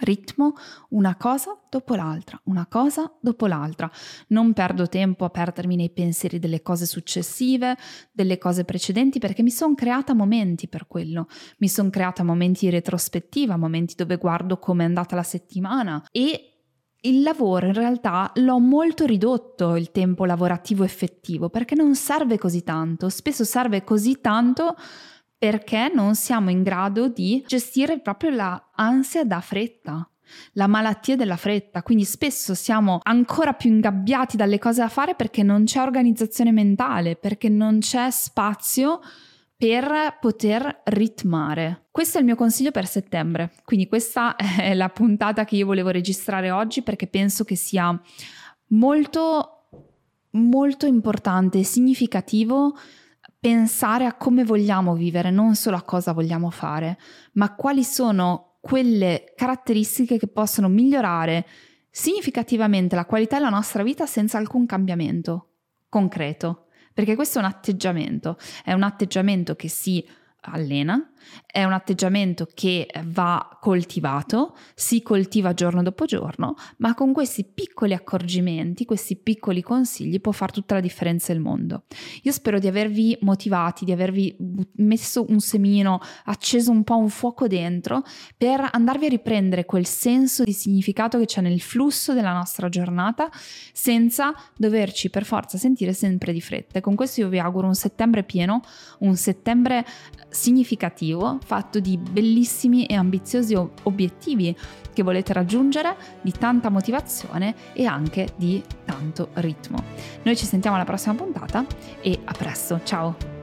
ritmo, 0.00 0.54
una 0.90 1.16
cosa 1.16 1.58
dopo 1.68 1.94
l'altra, 1.94 2.40
una 2.44 2.66
cosa 2.66 3.12
dopo 3.20 3.46
l'altra. 3.46 3.90
Non 4.28 4.52
perdo 4.52 4.88
tempo 4.88 5.24
a 5.24 5.30
perdermi 5.30 5.76
nei 5.76 5.90
pensieri 5.90 6.38
delle 6.38 6.62
cose 6.62 6.86
successive, 6.86 7.76
delle 8.12 8.38
cose 8.38 8.64
precedenti, 8.64 9.18
perché 9.18 9.42
mi 9.42 9.50
sono 9.50 9.74
creata 9.74 10.14
momenti 10.14 10.68
per 10.68 10.86
quello. 10.86 11.28
Mi 11.58 11.68
sono 11.68 11.90
creata 11.90 12.22
momenti 12.22 12.66
di 12.66 12.70
retrospettiva, 12.70 13.56
momenti 13.56 13.94
dove 13.94 14.16
guardo 14.16 14.58
come 14.58 14.84
è 14.84 14.86
andata 14.86 15.16
la 15.16 15.22
settimana 15.22 16.04
e 16.10 16.52
il 17.06 17.22
lavoro 17.22 17.66
in 17.66 17.74
realtà 17.74 18.30
l'ho 18.36 18.58
molto 18.58 19.04
ridotto 19.04 19.76
il 19.76 19.90
tempo 19.92 20.24
lavorativo 20.24 20.82
effettivo 20.82 21.48
perché 21.48 21.74
non 21.74 21.94
serve 21.94 22.38
così 22.38 22.64
tanto, 22.64 23.08
spesso 23.08 23.44
serve 23.44 23.84
così 23.84 24.20
tanto 24.20 24.74
perché 25.38 25.90
non 25.92 26.14
siamo 26.14 26.50
in 26.50 26.62
grado 26.62 27.08
di 27.08 27.44
gestire 27.46 28.00
proprio 28.00 28.30
l'ansia 28.30 29.24
da 29.24 29.40
fretta 29.40 30.08
la 30.52 30.66
malattia 30.66 31.16
della 31.16 31.36
fretta, 31.36 31.82
quindi 31.82 32.04
spesso 32.04 32.54
siamo 32.54 32.98
ancora 33.02 33.52
più 33.52 33.70
ingabbiati 33.70 34.36
dalle 34.36 34.58
cose 34.58 34.80
da 34.80 34.88
fare 34.88 35.14
perché 35.14 35.42
non 35.42 35.64
c'è 35.64 35.80
organizzazione 35.80 36.52
mentale, 36.52 37.16
perché 37.16 37.48
non 37.48 37.78
c'è 37.78 38.10
spazio 38.10 39.00
per 39.56 40.18
poter 40.20 40.82
ritmare. 40.84 41.86
Questo 41.90 42.18
è 42.18 42.20
il 42.20 42.26
mio 42.26 42.36
consiglio 42.36 42.70
per 42.70 42.86
settembre, 42.86 43.52
quindi 43.64 43.88
questa 43.88 44.36
è 44.36 44.74
la 44.74 44.88
puntata 44.88 45.44
che 45.44 45.56
io 45.56 45.66
volevo 45.66 45.90
registrare 45.90 46.50
oggi 46.50 46.82
perché 46.82 47.06
penso 47.06 47.44
che 47.44 47.56
sia 47.56 47.98
molto 48.68 49.52
molto 50.36 50.84
importante 50.84 51.58
e 51.60 51.64
significativo 51.64 52.76
pensare 53.38 54.04
a 54.06 54.14
come 54.14 54.44
vogliamo 54.44 54.94
vivere, 54.94 55.30
non 55.30 55.54
solo 55.54 55.76
a 55.76 55.82
cosa 55.82 56.12
vogliamo 56.12 56.50
fare, 56.50 56.98
ma 57.32 57.54
quali 57.54 57.84
sono 57.84 58.56
quelle 58.60 59.32
caratteristiche 59.36 60.18
che 60.18 60.26
possono 60.26 60.68
migliorare 60.68 61.46
significativamente 61.90 62.96
la 62.96 63.06
qualità 63.06 63.36
della 63.36 63.48
nostra 63.48 63.82
vita 63.82 64.06
senza 64.06 64.38
alcun 64.38 64.66
cambiamento 64.66 65.50
concreto. 65.88 66.66
Perché 66.92 67.14
questo 67.14 67.38
è 67.38 67.42
un 67.42 67.48
atteggiamento, 67.48 68.38
è 68.64 68.72
un 68.72 68.82
atteggiamento 68.82 69.54
che 69.54 69.68
si 69.68 70.06
allena, 70.40 71.10
è 71.46 71.64
un 71.64 71.72
atteggiamento 71.72 72.46
che 72.52 72.88
va 73.06 73.58
coltivato, 73.60 74.56
si 74.74 75.02
coltiva 75.02 75.54
giorno 75.54 75.82
dopo 75.82 76.04
giorno, 76.04 76.54
ma 76.78 76.94
con 76.94 77.12
questi 77.12 77.44
piccoli 77.44 77.94
accorgimenti, 77.94 78.84
questi 78.84 79.16
piccoli 79.16 79.62
consigli 79.62 80.20
può 80.20 80.32
fare 80.32 80.52
tutta 80.52 80.74
la 80.74 80.80
differenza 80.80 81.32
del 81.32 81.40
mondo. 81.40 81.84
Io 82.22 82.32
spero 82.32 82.58
di 82.58 82.66
avervi 82.66 83.16
motivati, 83.22 83.84
di 83.84 83.92
avervi 83.92 84.36
messo 84.76 85.24
un 85.28 85.40
semino, 85.40 86.00
acceso 86.24 86.70
un 86.70 86.84
po' 86.84 86.96
un 86.96 87.08
fuoco 87.08 87.46
dentro 87.46 88.02
per 88.36 88.68
andarvi 88.70 89.06
a 89.06 89.08
riprendere 89.08 89.64
quel 89.64 89.86
senso 89.86 90.44
di 90.44 90.52
significato 90.52 91.18
che 91.18 91.26
c'è 91.26 91.40
nel 91.40 91.60
flusso 91.60 92.12
della 92.12 92.32
nostra 92.32 92.68
giornata 92.68 93.30
senza 93.72 94.34
doverci 94.56 95.10
per 95.10 95.24
forza 95.24 95.58
sentire 95.58 95.92
sempre 95.92 96.32
di 96.32 96.40
fretta. 96.40 96.78
E 96.78 96.80
con 96.82 96.94
questo 96.94 97.20
io 97.20 97.28
vi 97.28 97.38
auguro 97.38 97.66
un 97.66 97.74
settembre 97.74 98.22
pieno, 98.24 98.60
un 99.00 99.16
settembre 99.16 99.84
significativo, 100.28 101.15
fatto 101.44 101.80
di 101.80 101.96
bellissimi 101.96 102.86
e 102.86 102.94
ambiziosi 102.94 103.54
obiettivi 103.54 104.56
che 104.92 105.02
volete 105.02 105.32
raggiungere, 105.32 105.96
di 106.20 106.32
tanta 106.32 106.70
motivazione 106.70 107.54
e 107.72 107.84
anche 107.84 108.28
di 108.36 108.62
tanto 108.84 109.28
ritmo. 109.34 109.82
Noi 110.22 110.36
ci 110.36 110.46
sentiamo 110.46 110.76
alla 110.76 110.86
prossima 110.86 111.14
puntata 111.14 111.64
e 112.00 112.18
a 112.24 112.32
presto, 112.32 112.80
ciao! 112.84 113.35